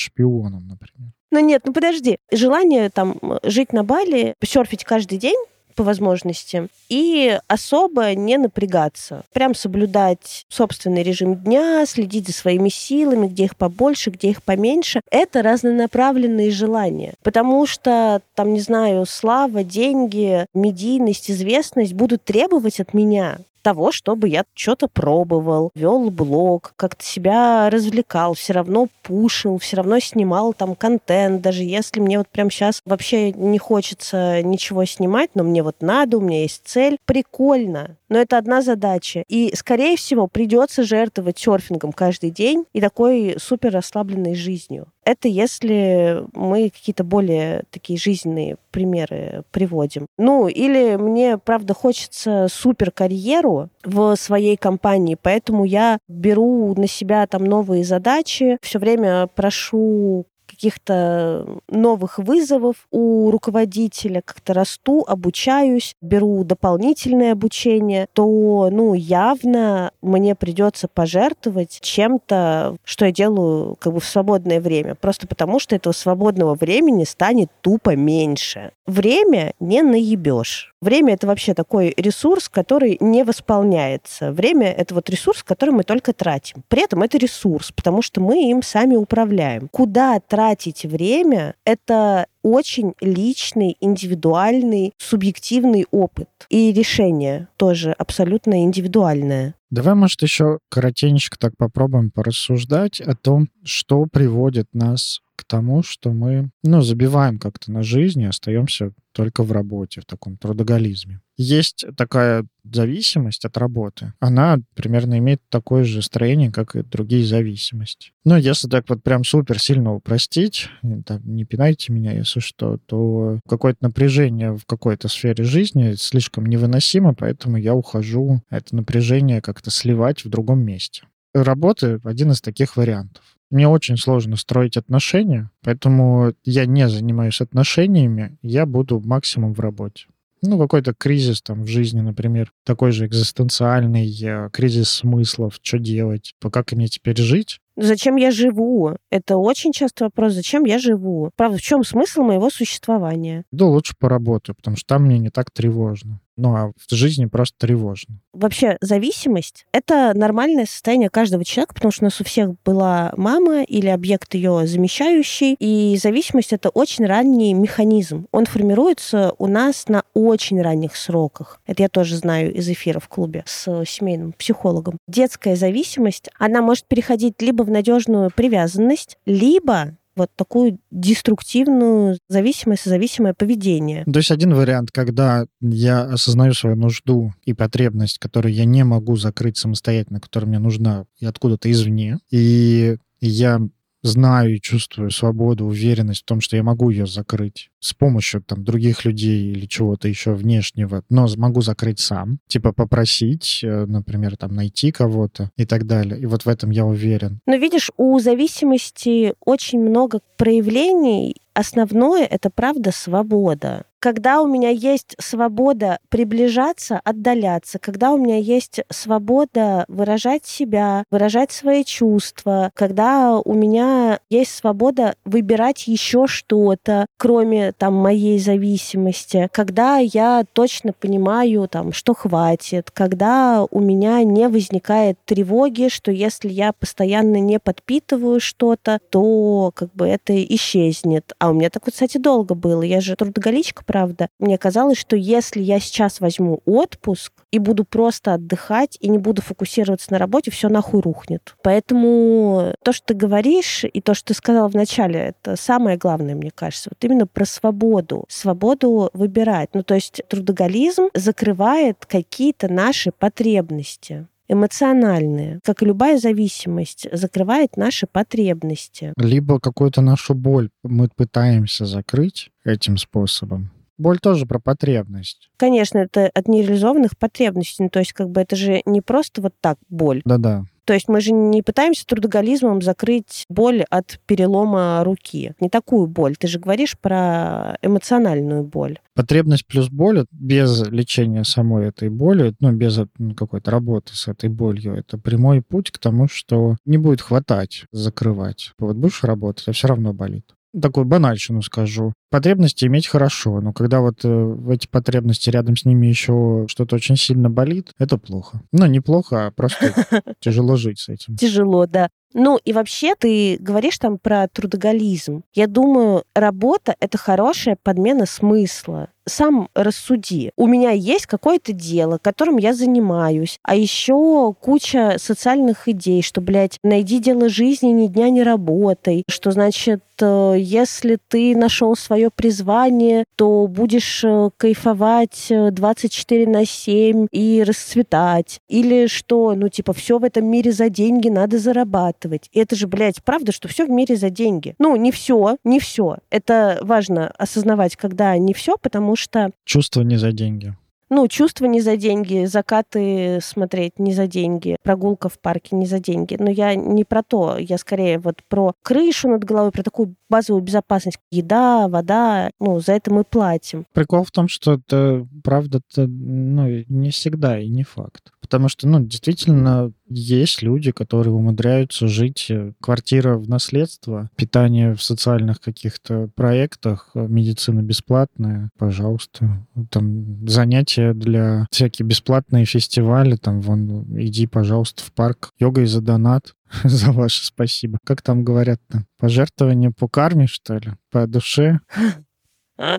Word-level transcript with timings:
шпионом, 0.00 0.66
например. 0.66 1.12
Ну 1.30 1.40
нет, 1.40 1.62
ну 1.64 1.72
подожди. 1.72 2.18
Желание 2.30 2.90
там 2.90 3.16
жить 3.42 3.72
на 3.72 3.84
Бали, 3.84 4.34
серфить 4.44 4.84
каждый 4.84 5.18
день, 5.18 5.38
по 5.74 5.84
возможности, 5.84 6.68
и 6.88 7.38
особо 7.48 8.14
не 8.14 8.36
напрягаться. 8.38 9.22
Прям 9.32 9.54
соблюдать 9.54 10.44
собственный 10.48 11.02
режим 11.02 11.36
дня, 11.36 11.84
следить 11.86 12.26
за 12.26 12.32
своими 12.32 12.68
силами, 12.68 13.28
где 13.28 13.44
их 13.44 13.56
побольше, 13.56 14.10
где 14.10 14.30
их 14.30 14.42
поменьше. 14.42 15.00
Это 15.10 15.42
разнонаправленные 15.42 16.50
желания. 16.50 17.14
Потому 17.22 17.66
что, 17.66 18.20
там, 18.34 18.52
не 18.54 18.60
знаю, 18.60 19.06
слава, 19.06 19.64
деньги, 19.64 20.46
медийность, 20.54 21.30
известность 21.30 21.94
будут 21.94 22.24
требовать 22.24 22.80
от 22.80 22.94
меня 22.94 23.38
того, 23.62 23.92
чтобы 23.92 24.28
я 24.28 24.44
что-то 24.54 24.88
пробовал, 24.88 25.70
вел 25.74 26.10
блог, 26.10 26.72
как-то 26.76 27.04
себя 27.04 27.70
развлекал, 27.70 28.34
все 28.34 28.52
равно 28.52 28.88
пушил, 29.02 29.58
все 29.58 29.76
равно 29.76 29.98
снимал 30.00 30.52
там 30.52 30.74
контент, 30.74 31.40
даже 31.42 31.62
если 31.62 32.00
мне 32.00 32.18
вот 32.18 32.28
прямо 32.28 32.50
сейчас 32.50 32.82
вообще 32.84 33.32
не 33.32 33.58
хочется 33.58 34.42
ничего 34.42 34.84
снимать, 34.84 35.30
но 35.34 35.44
мне 35.44 35.62
вот 35.62 35.76
надо, 35.80 36.18
у 36.18 36.20
меня 36.20 36.42
есть 36.42 36.62
цель. 36.64 36.98
Прикольно, 37.04 37.96
но 38.08 38.18
это 38.18 38.38
одна 38.38 38.62
задача. 38.62 39.24
И, 39.28 39.54
скорее 39.54 39.96
всего, 39.96 40.26
придется 40.26 40.82
жертвовать 40.82 41.38
серфингом 41.38 41.92
каждый 41.92 42.30
день 42.30 42.64
и 42.72 42.80
такой 42.80 43.36
супер 43.38 43.72
расслабленной 43.72 44.34
жизнью. 44.34 44.88
Это 45.04 45.26
если 45.28 46.24
мы 46.32 46.70
какие-то 46.70 47.02
более 47.02 47.64
такие 47.70 47.98
жизненные 47.98 48.56
примеры 48.70 49.42
приводим. 49.50 50.06
Ну, 50.16 50.46
или 50.46 50.96
мне, 50.96 51.38
правда, 51.38 51.74
хочется 51.74 52.46
супер 52.50 52.92
карьеру 52.92 53.51
в 53.84 54.16
своей 54.16 54.56
компании, 54.56 55.16
поэтому 55.20 55.64
я 55.64 55.98
беру 56.08 56.74
на 56.76 56.86
себя 56.86 57.26
там 57.26 57.44
новые 57.44 57.84
задачи, 57.84 58.58
все 58.62 58.78
время 58.78 59.28
прошу 59.34 60.26
каких-то 60.52 61.46
новых 61.68 62.18
вызовов 62.18 62.76
у 62.90 63.30
руководителя, 63.30 64.22
как-то 64.22 64.52
расту, 64.52 65.04
обучаюсь, 65.08 65.96
беру 66.02 66.44
дополнительное 66.44 67.32
обучение, 67.32 68.06
то, 68.12 68.68
ну, 68.70 68.94
явно 68.94 69.92
мне 70.02 70.34
придется 70.34 70.88
пожертвовать 70.88 71.78
чем-то, 71.80 72.76
что 72.84 73.06
я 73.06 73.12
делаю 73.12 73.76
как 73.80 73.94
бы 73.94 74.00
в 74.00 74.04
свободное 74.04 74.60
время, 74.60 74.94
просто 74.94 75.26
потому 75.26 75.58
что 75.58 75.74
этого 75.74 75.92
свободного 75.92 76.54
времени 76.54 77.04
станет 77.04 77.50
тупо 77.62 77.96
меньше. 77.96 78.72
Время 78.86 79.54
не 79.60 79.82
наебешь. 79.82 80.74
Время— 80.82 81.14
это 81.14 81.28
вообще 81.28 81.54
такой 81.54 81.94
ресурс, 81.96 82.48
который 82.48 82.96
не 83.00 83.22
восполняется. 83.22 84.32
Время— 84.32 84.66
это 84.76 84.94
вот 84.94 85.08
ресурс, 85.08 85.44
который 85.44 85.70
мы 85.70 85.84
только 85.84 86.12
тратим. 86.12 86.64
При 86.68 86.82
этом 86.82 87.02
это 87.02 87.18
ресурс, 87.18 87.70
потому 87.70 88.02
что 88.02 88.20
мы 88.20 88.50
им 88.50 88.62
сами 88.62 88.96
управляем. 88.96 89.68
Куда 89.70 90.18
тратить 90.18 90.41
время— 90.88 91.54
это 91.64 92.26
очень 92.42 92.94
личный, 93.00 93.76
индивидуальный, 93.80 94.92
субъективный 94.98 95.86
опыт. 95.90 96.28
И 96.48 96.72
решение 96.72 97.48
тоже 97.56 97.92
абсолютно 97.92 98.62
индивидуальное. 98.64 99.54
Давай, 99.70 99.94
может, 99.94 100.22
еще 100.22 100.58
коротенько 100.68 101.38
так 101.38 101.56
попробуем 101.56 102.10
порассуждать 102.10 103.00
о 103.00 103.14
том, 103.14 103.48
что 103.64 104.06
приводит 104.06 104.66
нас 104.72 105.20
к 105.42 105.44
тому, 105.44 105.82
что 105.82 106.12
мы, 106.12 106.50
ну, 106.62 106.80
забиваем 106.80 107.38
как-то 107.38 107.70
на 107.72 107.82
жизнь 107.82 108.22
и 108.22 108.26
остаемся 108.26 108.92
только 109.12 109.42
в 109.42 109.52
работе, 109.52 110.00
в 110.00 110.06
таком 110.06 110.36
трудоголизме. 110.36 111.20
Есть 111.36 111.84
такая 111.96 112.46
зависимость 112.64 113.44
от 113.44 113.56
работы. 113.56 114.12
Она 114.20 114.58
примерно 114.74 115.18
имеет 115.18 115.40
такое 115.48 115.84
же 115.84 116.02
строение, 116.02 116.50
как 116.50 116.76
и 116.76 116.82
другие 116.82 117.26
зависимости. 117.26 118.12
Но 118.24 118.36
если 118.36 118.68
так 118.68 118.88
вот 118.88 119.02
прям 119.02 119.24
супер 119.24 119.58
сильно 119.58 119.94
упростить, 119.94 120.68
там, 121.04 121.20
не 121.24 121.44
пинайте 121.44 121.92
меня, 121.92 122.12
если 122.12 122.40
что, 122.40 122.78
то 122.86 123.40
какое-то 123.48 123.78
напряжение 123.82 124.56
в 124.56 124.64
какой-то 124.66 125.08
сфере 125.08 125.44
жизни 125.44 125.94
слишком 125.94 126.46
невыносимо, 126.46 127.14
поэтому 127.14 127.56
я 127.56 127.74
ухожу 127.74 128.42
это 128.50 128.74
напряжение 128.76 129.40
как-то 129.42 129.70
сливать 129.70 130.24
в 130.24 130.28
другом 130.28 130.60
месте. 130.60 131.02
Работа— 131.34 131.98
один 132.04 132.32
из 132.32 132.40
таких 132.40 132.76
вариантов. 132.76 133.22
Мне 133.52 133.68
очень 133.68 133.98
сложно 133.98 134.36
строить 134.36 134.78
отношения, 134.78 135.50
поэтому 135.62 136.32
я 136.42 136.64
не 136.64 136.88
занимаюсь 136.88 137.42
отношениями, 137.42 138.38
я 138.40 138.64
буду 138.64 138.98
максимум 139.00 139.52
в 139.52 139.60
работе. 139.60 140.06
Ну, 140.40 140.58
какой-то 140.58 140.94
кризис 140.94 141.42
там 141.42 141.64
в 141.64 141.66
жизни, 141.66 142.00
например, 142.00 142.50
такой 142.64 142.92
же 142.92 143.04
экзистенциальный, 143.06 144.10
э, 144.10 144.48
кризис 144.50 144.88
смыслов, 144.88 145.58
что 145.60 145.78
делать, 145.78 146.34
как 146.50 146.72
мне 146.72 146.88
теперь 146.88 147.18
жить, 147.18 147.60
Зачем 147.76 148.16
я 148.16 148.30
живу? 148.30 148.96
Это 149.10 149.38
очень 149.38 149.72
часто 149.72 150.04
вопрос, 150.04 150.34
зачем 150.34 150.64
я 150.64 150.78
живу? 150.78 151.30
Правда, 151.36 151.56
в 151.56 151.62
чем 151.62 151.84
смысл 151.84 152.20
моего 152.22 152.50
существования? 152.50 153.44
Да, 153.50 153.64
лучше 153.64 153.94
поработаю, 153.98 154.54
потому 154.56 154.76
что 154.76 154.86
там 154.86 155.04
мне 155.04 155.18
не 155.18 155.30
так 155.30 155.50
тревожно. 155.50 156.20
Ну, 156.36 156.54
а 156.54 156.72
в 156.76 156.94
жизни 156.94 157.26
просто 157.26 157.56
тревожно. 157.58 158.16
Вообще, 158.32 158.78
зависимость— 158.80 159.66
это 159.72 160.12
нормальное 160.14 160.66
состояние 160.66 161.10
каждого 161.10 161.44
человека, 161.44 161.74
потому 161.74 161.92
что 161.92 162.04
у 162.04 162.06
нас 162.06 162.20
у 162.20 162.24
всех 162.24 162.54
была 162.64 163.12
мама 163.16 163.62
или 163.62 163.88
объект 163.88 164.34
ее 164.34 164.66
замещающий, 164.66 165.54
и 165.58 165.96
зависимость— 165.98 166.52
это 166.54 166.70
очень 166.70 167.06
ранний 167.06 167.52
механизм. 167.52 168.26
Он 168.32 168.46
формируется 168.46 169.34
у 169.38 169.46
нас 169.46 169.88
на 169.88 170.04
очень 170.14 170.60
ранних 170.62 170.96
сроках. 170.96 171.60
Это 171.66 171.82
я 171.82 171.88
тоже 171.88 172.16
знаю 172.16 172.54
из 172.54 172.68
эфира 172.68 173.00
в 173.00 173.08
клубе 173.08 173.44
с 173.46 173.84
семейным 173.84 174.32
психологом. 174.32 174.96
Детская 175.06 175.56
зависимость, 175.56 176.30
она 176.38 176.62
может 176.62 176.86
переходить 176.86 177.42
либо 177.42 177.62
в 177.62 177.70
надежную 177.70 178.30
привязанность, 178.34 179.18
либо 179.26 179.96
вот 180.16 180.30
такую 180.36 180.78
деструктивную 180.90 182.18
зависимость, 182.28 182.84
зависимое 182.84 183.34
поведение. 183.34 184.04
То 184.04 184.18
есть 184.18 184.30
один 184.30 184.54
вариант, 184.54 184.90
когда 184.90 185.46
я 185.60 186.02
осознаю 186.02 186.54
свою 186.54 186.76
нужду 186.76 187.32
и 187.44 187.54
потребность, 187.54 188.18
которую 188.18 188.52
я 188.54 188.64
не 188.64 188.84
могу 188.84 189.16
закрыть 189.16 189.56
самостоятельно, 189.56 190.20
которая 190.20 190.48
мне 190.48 190.58
нужна 190.58 191.06
и 191.18 191.26
откуда-то 191.26 191.70
извне, 191.70 192.18
и 192.30 192.96
я 193.20 193.60
знаю 194.02 194.56
и 194.56 194.60
чувствую 194.60 195.10
свободу, 195.10 195.66
уверенность 195.66 196.22
в 196.22 196.26
том, 196.26 196.40
что 196.40 196.56
я 196.56 196.62
могу 196.62 196.90
ее 196.90 197.06
закрыть 197.06 197.70
с 197.80 197.94
помощью 197.94 198.42
там 198.42 198.64
других 198.64 199.04
людей 199.04 199.52
или 199.52 199.66
чего-то 199.66 200.08
еще 200.08 200.34
внешнего, 200.34 201.02
но 201.08 201.26
могу 201.36 201.62
закрыть 201.62 202.00
сам, 202.00 202.38
типа 202.46 202.72
попросить, 202.72 203.60
э, 203.62 203.86
например, 203.86 204.36
там 204.36 204.54
найти 204.54 204.92
кого-то 204.92 205.50
и 205.56 205.64
так 205.64 205.86
далее. 205.86 206.20
И 206.20 206.26
вот 206.26 206.44
в 206.44 206.48
этом 206.48 206.70
я 206.70 206.84
уверен. 206.84 207.40
Но 207.46 207.56
видишь, 207.56 207.90
у 207.96 208.18
зависимости 208.18 209.34
очень 209.44 209.80
много 209.80 210.20
проявлений. 210.36 211.36
Основное— 211.54 212.24
это, 212.30 212.50
правда, 212.50 212.92
свобода. 212.92 213.84
Когда 214.02 214.42
у 214.42 214.48
меня 214.48 214.70
есть 214.70 215.14
свобода 215.20 216.00
приближаться, 216.08 217.00
отдаляться, 217.04 217.78
когда 217.78 218.10
у 218.10 218.18
меня 218.18 218.36
есть 218.36 218.80
свобода 218.90 219.84
выражать 219.86 220.44
себя, 220.44 221.04
выражать 221.12 221.52
свои 221.52 221.84
чувства, 221.84 222.72
когда 222.74 223.38
у 223.38 223.54
меня 223.54 224.18
есть 224.28 224.56
свобода 224.56 225.14
выбирать 225.24 225.86
еще 225.86 226.26
что-то, 226.26 227.06
кроме 227.16 227.70
там 227.70 227.94
моей 227.94 228.40
зависимости, 228.40 229.48
когда 229.52 229.98
я 229.98 230.44
точно 230.52 230.92
понимаю 230.92 231.68
там, 231.68 231.92
что 231.92 232.12
хватит, 232.12 232.90
когда 232.90 233.64
у 233.70 233.78
меня 233.78 234.24
не 234.24 234.48
возникает 234.48 235.16
тревоги, 235.24 235.86
что 235.88 236.10
если 236.10 236.48
я 236.48 236.72
постоянно 236.72 237.36
не 237.36 237.60
подпитываю 237.60 238.40
что-то, 238.40 238.98
то 239.10 239.70
как 239.76 239.94
бы 239.94 240.08
это 240.08 240.44
исчезнет. 240.44 241.34
А 241.38 241.50
у 241.50 241.52
меня 241.52 241.70
так 241.70 241.86
вот, 241.86 241.94
кстати, 241.94 242.18
долго 242.18 242.56
было. 242.56 242.82
Я 242.82 243.00
же 243.00 243.14
трудоголичка, 243.14 243.84
правда. 243.92 244.28
Мне 244.38 244.58
казалось, 244.58 244.98
что 244.98 245.16
если 245.16 245.60
я 245.60 245.78
сейчас 245.80 246.20
возьму 246.20 246.60
отпуск 246.64 247.32
и 247.50 247.58
буду 247.58 247.84
просто 247.84 248.34
отдыхать 248.34 248.96
и 249.00 249.08
не 249.08 249.18
буду 249.18 249.42
фокусироваться 249.42 250.12
на 250.12 250.18
работе, 250.18 250.50
все 250.50 250.68
нахуй 250.68 251.00
рухнет. 251.00 251.54
Поэтому 251.62 252.74
то, 252.82 252.92
что 252.92 253.08
ты 253.08 253.14
говоришь, 253.14 253.84
и 253.84 254.00
то, 254.00 254.14
что 254.14 254.28
ты 254.28 254.34
сказала 254.34 254.68
вначале, 254.68 255.20
это 255.20 255.56
самое 255.56 255.96
главное, 255.96 256.34
мне 256.34 256.50
кажется. 256.50 256.90
Вот 256.90 257.04
именно 257.04 257.26
про 257.26 257.44
свободу. 257.44 258.24
Свободу 258.28 259.10
выбирать. 259.12 259.70
Ну, 259.74 259.82
то 259.82 259.94
есть 259.94 260.22
трудоголизм 260.28 261.08
закрывает 261.14 262.06
какие-то 262.06 262.72
наши 262.72 263.12
потребности 263.12 264.26
эмоциональные, 264.48 265.60
как 265.64 265.82
и 265.82 265.86
любая 265.86 266.18
зависимость, 266.18 267.06
закрывает 267.10 267.76
наши 267.76 268.06
потребности. 268.06 269.12
Либо 269.16 269.58
какую-то 269.58 270.02
нашу 270.02 270.34
боль 270.34 270.68
мы 270.82 271.08
пытаемся 271.08 271.86
закрыть 271.86 272.50
этим 272.64 272.98
способом. 272.98 273.70
Боль 273.98 274.18
тоже 274.18 274.46
про 274.46 274.58
потребность. 274.58 275.50
Конечно, 275.56 275.98
это 275.98 276.30
от 276.32 276.48
нереализованных 276.48 277.16
потребностей. 277.18 277.84
Ну, 277.84 277.90
то 277.90 277.98
есть, 277.98 278.12
как 278.12 278.30
бы 278.30 278.40
это 278.40 278.56
же 278.56 278.82
не 278.86 279.00
просто 279.00 279.42
вот 279.42 279.54
так 279.60 279.78
боль. 279.88 280.22
Да-да. 280.24 280.64
То 280.84 280.94
есть 280.94 281.08
мы 281.08 281.20
же 281.20 281.32
не 281.32 281.62
пытаемся 281.62 282.04
трудоголизмом 282.06 282.82
закрыть 282.82 283.44
боль 283.48 283.82
от 283.88 284.18
перелома 284.26 285.02
руки. 285.04 285.54
Не 285.60 285.68
такую 285.68 286.08
боль. 286.08 286.36
Ты 286.36 286.48
же 286.48 286.58
говоришь 286.58 286.98
про 286.98 287.78
эмоциональную 287.82 288.64
боль. 288.64 288.98
Потребность 289.14 289.66
плюс 289.66 289.88
боль 289.88 290.26
без 290.32 290.82
лечения 290.88 291.44
самой 291.44 291.86
этой 291.86 292.10
боли, 292.10 292.54
ну, 292.58 292.72
без 292.72 292.98
ну, 293.18 293.34
какой-то 293.34 293.70
работы 293.70 294.14
с 294.14 294.26
этой 294.26 294.48
болью, 294.48 294.94
это 294.94 295.18
прямой 295.18 295.62
путь 295.62 295.92
к 295.92 295.98
тому, 295.98 296.26
что 296.28 296.76
не 296.84 296.98
будет 296.98 297.20
хватать 297.20 297.84
закрывать. 297.92 298.72
Вот 298.78 298.96
будешь 298.96 299.22
работать, 299.22 299.68
а 299.68 299.72
все 299.72 299.88
равно 299.88 300.12
болит 300.12 300.52
такую 300.80 301.04
банальщину 301.04 301.62
скажу. 301.62 302.12
Потребности 302.32 302.86
иметь 302.86 303.08
хорошо, 303.08 303.60
но 303.60 303.74
когда 303.74 304.00
вот 304.00 304.20
э, 304.24 304.56
эти 304.70 304.86
потребности 304.86 305.50
рядом 305.50 305.76
с 305.76 305.84
ними 305.84 306.06
еще 306.06 306.64
что-то 306.66 306.96
очень 306.96 307.16
сильно 307.16 307.50
болит, 307.50 307.90
это 307.98 308.16
плохо. 308.16 308.62
Ну, 308.72 308.86
не 308.86 309.00
плохо, 309.00 309.48
а 309.48 309.50
просто 309.50 309.92
тяжело 310.40 310.76
жить 310.76 310.98
с 310.98 311.10
этим. 311.10 311.36
Тяжело, 311.36 311.86
да. 311.86 312.08
Ну 312.32 312.58
и 312.64 312.72
вообще 312.72 313.14
ты 313.14 313.58
говоришь 313.60 313.98
там 313.98 314.16
про 314.16 314.48
трудоголизм. 314.48 315.42
Я 315.52 315.66
думаю, 315.66 316.24
работа— 316.34 316.96
это 317.00 317.18
хорошая 317.18 317.76
подмена 317.82 318.24
смысла 318.24 319.08
сам 319.26 319.68
рассуди. 319.74 320.50
У 320.56 320.66
меня 320.66 320.90
есть 320.90 321.26
какое-то 321.26 321.72
дело, 321.72 322.18
которым 322.20 322.56
я 322.56 322.74
занимаюсь, 322.74 323.58
а 323.62 323.76
еще 323.76 324.52
куча 324.60 325.16
социальных 325.18 325.88
идей, 325.88 326.22
что, 326.22 326.40
блядь, 326.40 326.78
найди 326.82 327.18
дело 327.18 327.48
жизни, 327.48 327.88
ни 327.88 328.06
дня 328.08 328.30
не 328.30 328.42
работай, 328.42 329.24
что, 329.28 329.52
значит, 329.52 330.02
э, 330.20 330.54
если 330.58 331.18
ты 331.28 331.56
нашел 331.56 331.96
свое 331.96 332.21
призвание, 332.30 333.24
то 333.36 333.66
будешь 333.66 334.22
э, 334.24 334.50
кайфовать 334.56 335.46
24 335.50 336.44
э, 336.44 336.48
на 336.48 336.64
7 336.64 337.26
и 337.30 337.64
расцветать. 337.66 338.60
Или 338.68 339.06
что, 339.06 339.54
ну, 339.54 339.68
типа, 339.68 339.92
все 339.92 340.18
в 340.18 340.24
этом 340.24 340.46
мире 340.46 340.72
за 340.72 340.88
деньги 340.88 341.28
надо 341.28 341.58
зарабатывать. 341.58 342.48
И 342.52 342.60
это 342.60 342.76
же, 342.76 342.86
блядь, 342.86 343.22
правда, 343.22 343.52
что 343.52 343.68
все 343.68 343.86
в 343.86 343.90
мире 343.90 344.16
за 344.16 344.30
деньги. 344.30 344.74
Ну, 344.78 344.96
не 344.96 345.12
все, 345.12 345.56
не 345.64 345.80
все. 345.80 346.18
Это 346.30 346.78
важно 346.82 347.28
осознавать, 347.38 347.96
когда 347.96 348.36
не 348.36 348.54
все, 348.54 348.76
потому 348.80 349.16
что... 349.16 349.50
Чувство 349.64 350.02
не 350.02 350.16
за 350.16 350.32
деньги 350.32 350.74
ну, 351.12 351.28
чувства 351.28 351.66
не 351.66 351.82
за 351.82 351.96
деньги, 351.96 352.46
закаты 352.46 353.38
смотреть 353.42 353.98
не 353.98 354.14
за 354.14 354.26
деньги, 354.26 354.76
прогулка 354.82 355.28
в 355.28 355.38
парке 355.38 355.76
не 355.76 355.84
за 355.84 355.98
деньги. 355.98 356.36
Но 356.38 356.50
я 356.50 356.74
не 356.74 357.04
про 357.04 357.22
то, 357.22 357.58
я 357.58 357.76
скорее 357.76 358.18
вот 358.18 358.42
про 358.48 358.72
крышу 358.82 359.28
над 359.28 359.44
головой, 359.44 359.72
про 359.72 359.82
такую 359.82 360.14
базовую 360.30 360.62
безопасность. 360.62 361.18
Еда, 361.30 361.86
вода, 361.88 362.50
ну, 362.58 362.80
за 362.80 362.92
это 362.92 363.12
мы 363.12 363.24
платим. 363.24 363.84
Прикол 363.92 364.24
в 364.24 364.30
том, 364.30 364.48
что 364.48 364.74
это, 364.74 365.26
правда, 365.44 365.80
это, 365.86 366.06
ну, 366.06 366.82
не 366.88 367.10
всегда 367.10 367.58
и 367.58 367.68
не 367.68 367.84
факт. 367.84 368.32
Потому 368.40 368.68
что, 368.68 368.88
ну, 368.88 369.00
действительно, 369.00 369.92
есть 370.14 370.62
люди, 370.62 370.92
которые 370.92 371.34
умудряются 371.34 372.08
жить 372.08 372.46
э, 372.50 372.72
квартира 372.80 373.36
в 373.36 373.48
наследство, 373.48 374.30
питание 374.36 374.94
в 374.94 375.02
социальных 375.02 375.60
каких-то 375.60 376.28
проектах, 376.34 377.10
э, 377.14 377.26
медицина 377.28 377.82
бесплатная, 377.82 378.70
пожалуйста. 378.78 379.66
Там 379.90 380.46
занятия 380.48 381.14
для 381.14 381.66
всякие 381.70 382.06
бесплатные 382.06 382.64
фестивали, 382.64 383.36
там, 383.36 383.60
вон, 383.60 384.06
иди, 384.18 384.46
пожалуйста, 384.46 385.02
в 385.02 385.12
парк. 385.12 385.50
Йога 385.58 385.82
и 385.82 385.86
за 385.86 386.00
донат. 386.00 386.54
за 386.84 387.12
ваше 387.12 387.44
спасибо. 387.44 387.98
Как 388.04 388.22
там 388.22 388.44
говорят-то? 388.44 389.04
Пожертвование 389.18 389.90
по 389.90 390.08
карме, 390.08 390.46
что 390.46 390.78
ли? 390.78 390.92
По 391.10 391.26
душе? 391.26 391.80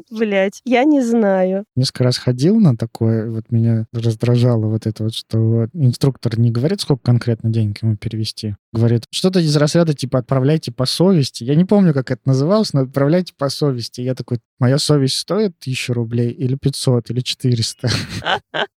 Блять, 0.09 0.61
я 0.65 0.83
не 0.85 1.01
знаю. 1.01 1.65
Несколько 1.75 2.05
раз 2.05 2.17
ходил 2.17 2.59
на 2.59 2.77
такое, 2.77 3.29
вот 3.29 3.51
меня 3.51 3.85
раздражало 3.91 4.67
вот 4.67 4.87
это 4.87 5.03
вот, 5.03 5.13
что 5.13 5.67
инструктор 5.73 6.39
не 6.39 6.51
говорит, 6.51 6.81
сколько 6.81 7.03
конкретно 7.03 7.49
денег 7.49 7.83
ему 7.83 7.97
перевести. 7.97 8.55
Говорит, 8.71 9.03
что-то 9.11 9.39
из 9.39 9.55
разряда 9.55 9.93
типа 9.93 10.19
отправляйте 10.19 10.71
по 10.71 10.85
совести. 10.85 11.43
Я 11.43 11.55
не 11.55 11.65
помню, 11.65 11.93
как 11.93 12.11
это 12.11 12.21
называлось, 12.25 12.73
но 12.73 12.81
отправляйте 12.81 13.33
по 13.37 13.49
совести. 13.49 14.01
Я 14.01 14.15
такой, 14.15 14.39
моя 14.59 14.77
совесть 14.77 15.17
стоит 15.17 15.57
тысячу 15.59 15.93
рублей 15.93 16.29
или 16.31 16.55
500, 16.55 17.09
или 17.09 17.19
400. 17.19 17.89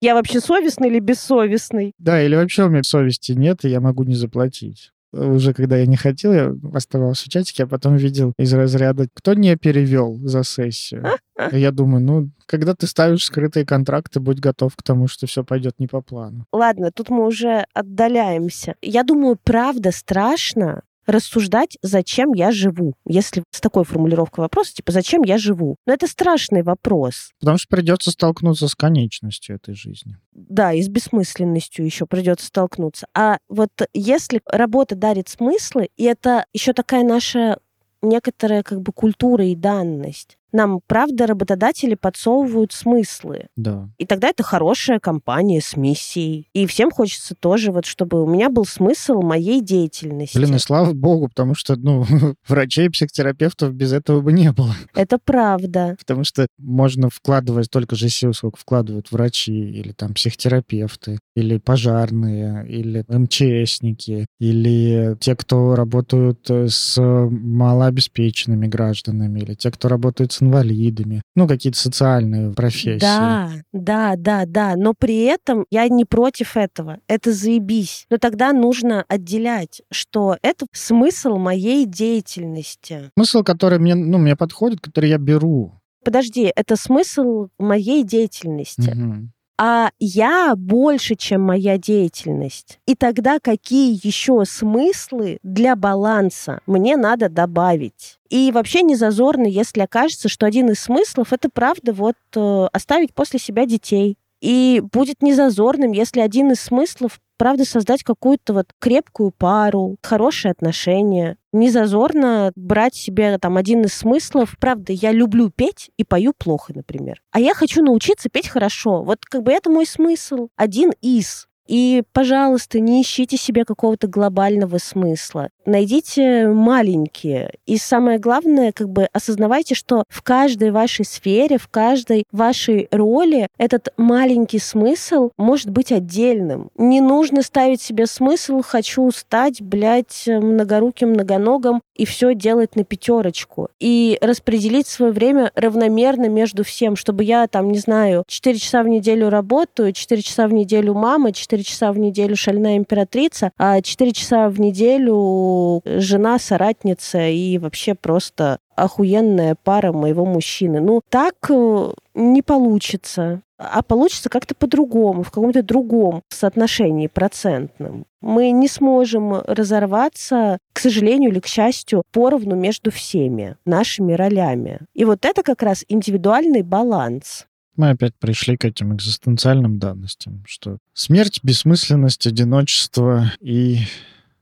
Я 0.02 0.16
вообще 0.16 0.40
совестный 0.40 0.90
или 0.90 1.00
бессовестный? 1.00 1.94
Да, 1.98 2.22
или 2.22 2.36
вообще 2.36 2.64
у 2.64 2.70
меня 2.70 2.84
совести 2.84 3.34
нет, 3.34 3.66
и 3.66 3.70
я 3.70 3.82
могу 3.82 4.04
не 4.04 4.16
заплатить 4.16 4.93
уже 5.14 5.54
когда 5.54 5.78
я 5.78 5.86
не 5.86 5.96
хотел, 5.96 6.34
я 6.34 6.54
оставался 6.74 7.26
в 7.26 7.30
чатике, 7.30 7.64
а 7.64 7.68
потом 7.68 7.96
видел 7.96 8.34
из 8.38 8.54
разряда, 8.54 9.08
кто 9.14 9.34
не 9.34 9.56
перевел 9.56 10.20
за 10.24 10.44
сессию. 10.44 11.06
Я 11.52 11.72
думаю, 11.72 12.04
ну, 12.04 12.30
когда 12.46 12.76
ты 12.76 12.88
ставишь 12.88 13.26
скрытые 13.26 13.66
контракты, 13.66 14.20
будь 14.20 14.40
готов 14.40 14.76
к 14.76 14.84
тому, 14.84 15.08
что 15.08 15.28
все 15.28 15.44
пойдет 15.44 15.80
не 15.80 15.88
по 15.88 16.02
плану. 16.02 16.46
Ладно, 16.52 16.92
тут 16.92 17.10
мы 17.10 17.26
уже 17.26 17.66
отдаляемся. 17.74 18.76
Я 18.82 19.04
думаю, 19.04 19.38
правда 19.42 19.92
страшно 19.92 20.84
рассуждать, 21.06 21.78
зачем 21.82 22.34
я 22.34 22.52
живу. 22.52 22.94
Если 23.06 23.44
с 23.52 23.62
такой 23.62 23.84
формулировкой 23.84 24.44
вопроса, 24.44 24.74
типа, 24.74 24.92
зачем 24.92 25.24
я 25.24 25.38
живу? 25.38 25.78
Но 25.86 25.94
это 25.94 26.08
страшный 26.08 26.64
вопрос. 26.64 27.32
Потому 27.40 27.58
что 27.58 27.68
придется 27.70 28.12
столкнуться 28.12 28.68
с 28.68 28.76
конечностью 28.76 29.56
этой 29.56 29.76
жизни. 29.76 30.18
Да, 30.34 30.74
и 30.74 30.82
с 30.82 30.90
бессмысленностью 30.90 31.86
еще 31.86 32.06
придется 32.06 32.48
столкнуться. 32.48 33.08
А 33.14 33.38
вот 33.50 33.72
если 33.94 34.42
работа 34.46 34.96
дарит 34.96 35.30
смыслы, 35.30 35.90
и 35.98 36.04
это 36.04 36.46
еще 36.54 36.74
такая 36.74 37.04
наша 37.04 37.60
некоторая 38.02 38.64
как 38.64 38.82
бы 38.82 38.92
культура 38.92 39.46
и 39.46 39.56
данность, 39.56 40.38
нам, 40.54 40.80
правда, 40.86 41.28
работодатели 41.28 41.96
подсовывают 41.96 42.72
смыслы. 42.72 43.48
Да. 43.56 43.90
И 43.98 44.06
тогда 44.06 44.30
это 44.30 44.44
хорошая 44.44 45.00
компания 45.00 45.62
с 45.62 45.76
миссией. 45.76 46.48
И 46.54 46.66
всем 46.68 46.92
хочется 46.92 47.36
тоже, 47.36 47.72
вот, 47.72 47.86
чтобы 47.86 48.24
у 48.24 48.28
меня 48.28 48.50
был 48.50 48.66
смысл 48.66 49.22
моей 49.22 49.62
деятельности. 49.62 50.38
Блин, 50.38 50.56
и 50.56 50.60
слава 50.60 50.94
богу, 50.94 51.28
потому 51.28 51.56
что, 51.56 51.76
ну, 51.76 52.06
врачей 52.48 52.90
психотерапевтов 52.90 53.74
без 53.74 53.92
этого 53.92 54.22
бы 54.22 54.32
не 54.32 54.52
было. 54.52 54.76
Это 54.94 55.18
правда. 55.18 55.96
Потому 56.00 56.24
что 56.24 56.48
можно 56.60 57.10
вкладывать 57.10 57.66
столько 57.66 57.96
же 57.96 58.10
сил, 58.10 58.34
сколько 58.34 58.58
вкладывают 58.60 59.12
врачи 59.12 59.54
или 59.54 59.92
там 59.92 60.14
психотерапевты, 60.14 61.20
или 61.36 61.58
пожарные, 61.58 62.68
или 62.68 63.04
МЧСники, 63.08 64.28
или 64.40 65.18
те, 65.20 65.36
кто 65.36 65.76
работают 65.76 66.48
с 66.50 67.00
малообеспеченными 67.00 68.68
гражданами, 68.68 69.40
или 69.40 69.56
те, 69.56 69.72
кто 69.72 69.88
работают 69.88 70.32
с 70.32 70.43
инвалидами, 70.44 71.22
ну, 71.36 71.48
какие-то 71.48 71.80
социальные 71.80 72.54
профессии. 72.54 73.00
Да, 73.00 73.52
да, 73.72 74.14
да, 74.18 74.46
да. 74.46 74.76
Но 74.76 74.94
при 74.98 75.24
этом 75.24 75.66
я 75.72 75.88
не 75.88 76.06
против 76.06 76.58
этого. 76.58 77.00
Это 77.08 77.34
заебись. 77.34 78.06
Но 78.10 78.18
тогда 78.18 78.54
нужно 78.54 79.04
отделять, 79.08 79.82
что 79.92 80.38
это 80.42 80.66
смысл 80.72 81.38
моей 81.38 81.86
деятельности. 81.86 83.12
Смысл, 83.18 83.44
который 83.44 83.80
мне, 83.80 83.96
ну, 83.96 84.18
мне 84.18 84.36
подходит, 84.36 84.82
который 84.82 85.10
я 85.10 85.18
беру. 85.18 85.74
Подожди, 86.04 86.52
это 86.56 86.76
смысл 86.76 87.48
моей 87.58 88.04
деятельности. 88.04 88.92
Угу. 88.92 89.30
А 89.58 89.92
я 90.00 90.56
больше, 90.56 91.16
чем 91.16 91.42
моя 91.42 91.78
деятельность. 91.78 92.80
И 92.88 92.96
тогда 92.96 93.40
какие 93.40 94.00
еще 94.06 94.44
смыслы 94.46 95.38
для 95.44 95.76
баланса 95.76 96.60
мне 96.66 96.98
надо 96.98 97.30
добавить? 97.30 98.20
И 98.30 98.52
вообще 98.52 98.82
не 98.82 98.96
зазорно, 98.96 99.46
если 99.46 99.82
окажется, 99.82 100.28
что 100.28 100.46
один 100.46 100.70
из 100.70 100.80
смыслов 100.80 101.34
это 101.34 101.50
правда 101.50 101.94
вот 101.94 102.16
э, 102.36 102.68
оставить 102.72 103.14
после 103.14 103.40
себя 103.40 103.66
детей. 103.66 104.18
И 104.42 104.82
будет 104.92 105.22
незазорным, 105.22 105.94
если 105.94 106.20
один 106.20 106.52
из 106.52 106.60
смыслов 106.60 107.22
правда 107.44 107.66
создать 107.66 108.04
какую-то 108.04 108.54
вот 108.54 108.68
крепкую 108.80 109.32
пару, 109.32 109.98
хорошие 110.02 110.54
отношения. 110.54 111.36
Не 111.52 111.70
зазорно 111.72 112.54
брать 112.56 112.96
себе 112.96 113.38
там 113.38 113.58
один 113.58 113.82
из 113.82 113.94
смыслов. 113.94 114.56
Правда, 114.62 114.94
я 114.94 115.12
люблю 115.12 115.50
петь 115.50 115.92
и 115.98 116.06
пою 116.06 116.32
плохо, 116.32 116.72
например. 116.74 117.22
А 117.32 117.42
я 117.42 117.54
хочу 117.54 117.84
научиться 117.84 118.30
петь 118.30 118.48
хорошо. 118.48 119.04
Вот 119.04 119.26
как 119.26 119.44
бы 119.44 119.52
это 119.52 119.70
мой 119.70 119.86
смысл. 119.86 120.48
Один 120.56 120.94
из. 121.02 121.50
И, 121.68 122.04
пожалуйста, 122.12 122.80
не 122.80 123.02
ищите 123.02 123.38
себе 123.38 123.66
какого-то 123.66 124.08
глобального 124.08 124.78
смысла. 124.78 125.50
Найдите 125.66 126.48
маленькие. 126.48 127.52
И 127.66 127.78
самое 127.78 128.20
главное, 128.20 128.72
как 128.74 128.90
бы 128.90 129.08
осознавайте, 129.14 129.76
что 129.76 130.04
в 130.10 130.22
каждой 130.22 130.72
вашей 130.72 131.06
сфере, 131.06 131.58
в 131.58 131.68
каждой 131.70 132.26
вашей 132.32 132.88
роли 132.92 133.48
этот 133.58 133.90
маленький 133.98 134.60
смысл 134.60 135.32
может 135.38 135.70
быть 135.70 135.92
отдельным. 135.92 136.70
Не 136.78 137.00
нужно 137.00 137.42
ставить 137.42 137.82
себе 137.82 138.08
смысл 138.08 138.62
«хочу 138.62 139.10
стать, 139.12 139.62
блядь, 139.62 140.24
многоруким, 140.28 141.12
многоногом 141.12 141.82
и 141.96 142.06
все 142.06 142.34
делать 142.34 142.76
на 142.76 142.84
пятерочку. 142.84 143.70
И 143.80 144.18
распределить 144.22 144.88
свое 144.88 145.12
время 145.12 145.52
равномерно 145.56 146.28
между 146.28 146.64
всем, 146.64 146.96
чтобы 146.96 147.24
я 147.24 147.48
там, 147.48 147.72
не 147.72 147.80
знаю, 147.80 148.24
4 148.28 148.58
часа 148.58 148.84
в 148.84 148.88
неделю 148.88 149.30
работаю, 149.30 149.94
4 149.94 150.22
часа 150.22 150.48
в 150.48 150.54
неделю 150.54 150.94
мама, 150.94 151.32
4 151.32 151.53
4 151.54 151.64
часа 151.64 151.92
в 151.92 152.00
неделю 152.00 152.36
шальная 152.36 152.78
императрица, 152.78 153.52
а 153.60 153.80
4 153.80 154.12
часа 154.14 154.50
в 154.50 154.60
неделю 154.60 155.82
жена, 155.86 156.40
соратница 156.40 157.28
и 157.28 157.60
вообще 157.60 157.94
просто 157.94 158.58
охуенная 158.76 159.56
пара 159.64 159.92
моего 159.92 160.26
мужчины. 160.26 160.80
Ну, 160.80 161.02
так 161.10 161.36
э, 161.50 161.92
не 162.16 162.42
получится. 162.42 163.42
А 163.60 163.84
получится 163.84 164.30
как-то 164.30 164.56
по-другому, 164.56 165.22
в 165.22 165.30
каком-то 165.30 165.62
другом 165.62 166.24
соотношении 166.30 167.06
процентном. 167.06 168.06
Мы 168.20 168.50
не 168.50 168.68
сможем 168.68 169.36
разорваться, 169.46 170.58
к 170.74 170.80
сожалению 170.80 171.30
или 171.30 171.40
к 171.40 171.46
счастью, 171.46 172.02
поровну 172.12 172.56
между 172.56 172.90
всеми 172.90 173.58
нашими 173.64 174.14
ролями. 174.14 174.80
И 174.96 175.06
вот 175.06 175.24
это 175.24 175.44
как 175.44 175.62
раз 175.62 175.86
индивидуальный 175.88 176.64
баланс. 176.64 177.46
Мы 177.76 177.90
опять 177.90 178.16
пришли 178.16 178.56
к 178.56 178.66
этим 178.66 178.96
экзистенциальным 178.96 179.80
данностям, 179.80 180.44
что 180.48 180.78
смерть, 180.94 181.40
бессмысленность, 181.44 182.28
одиночество 182.28 183.32
и 183.40 183.80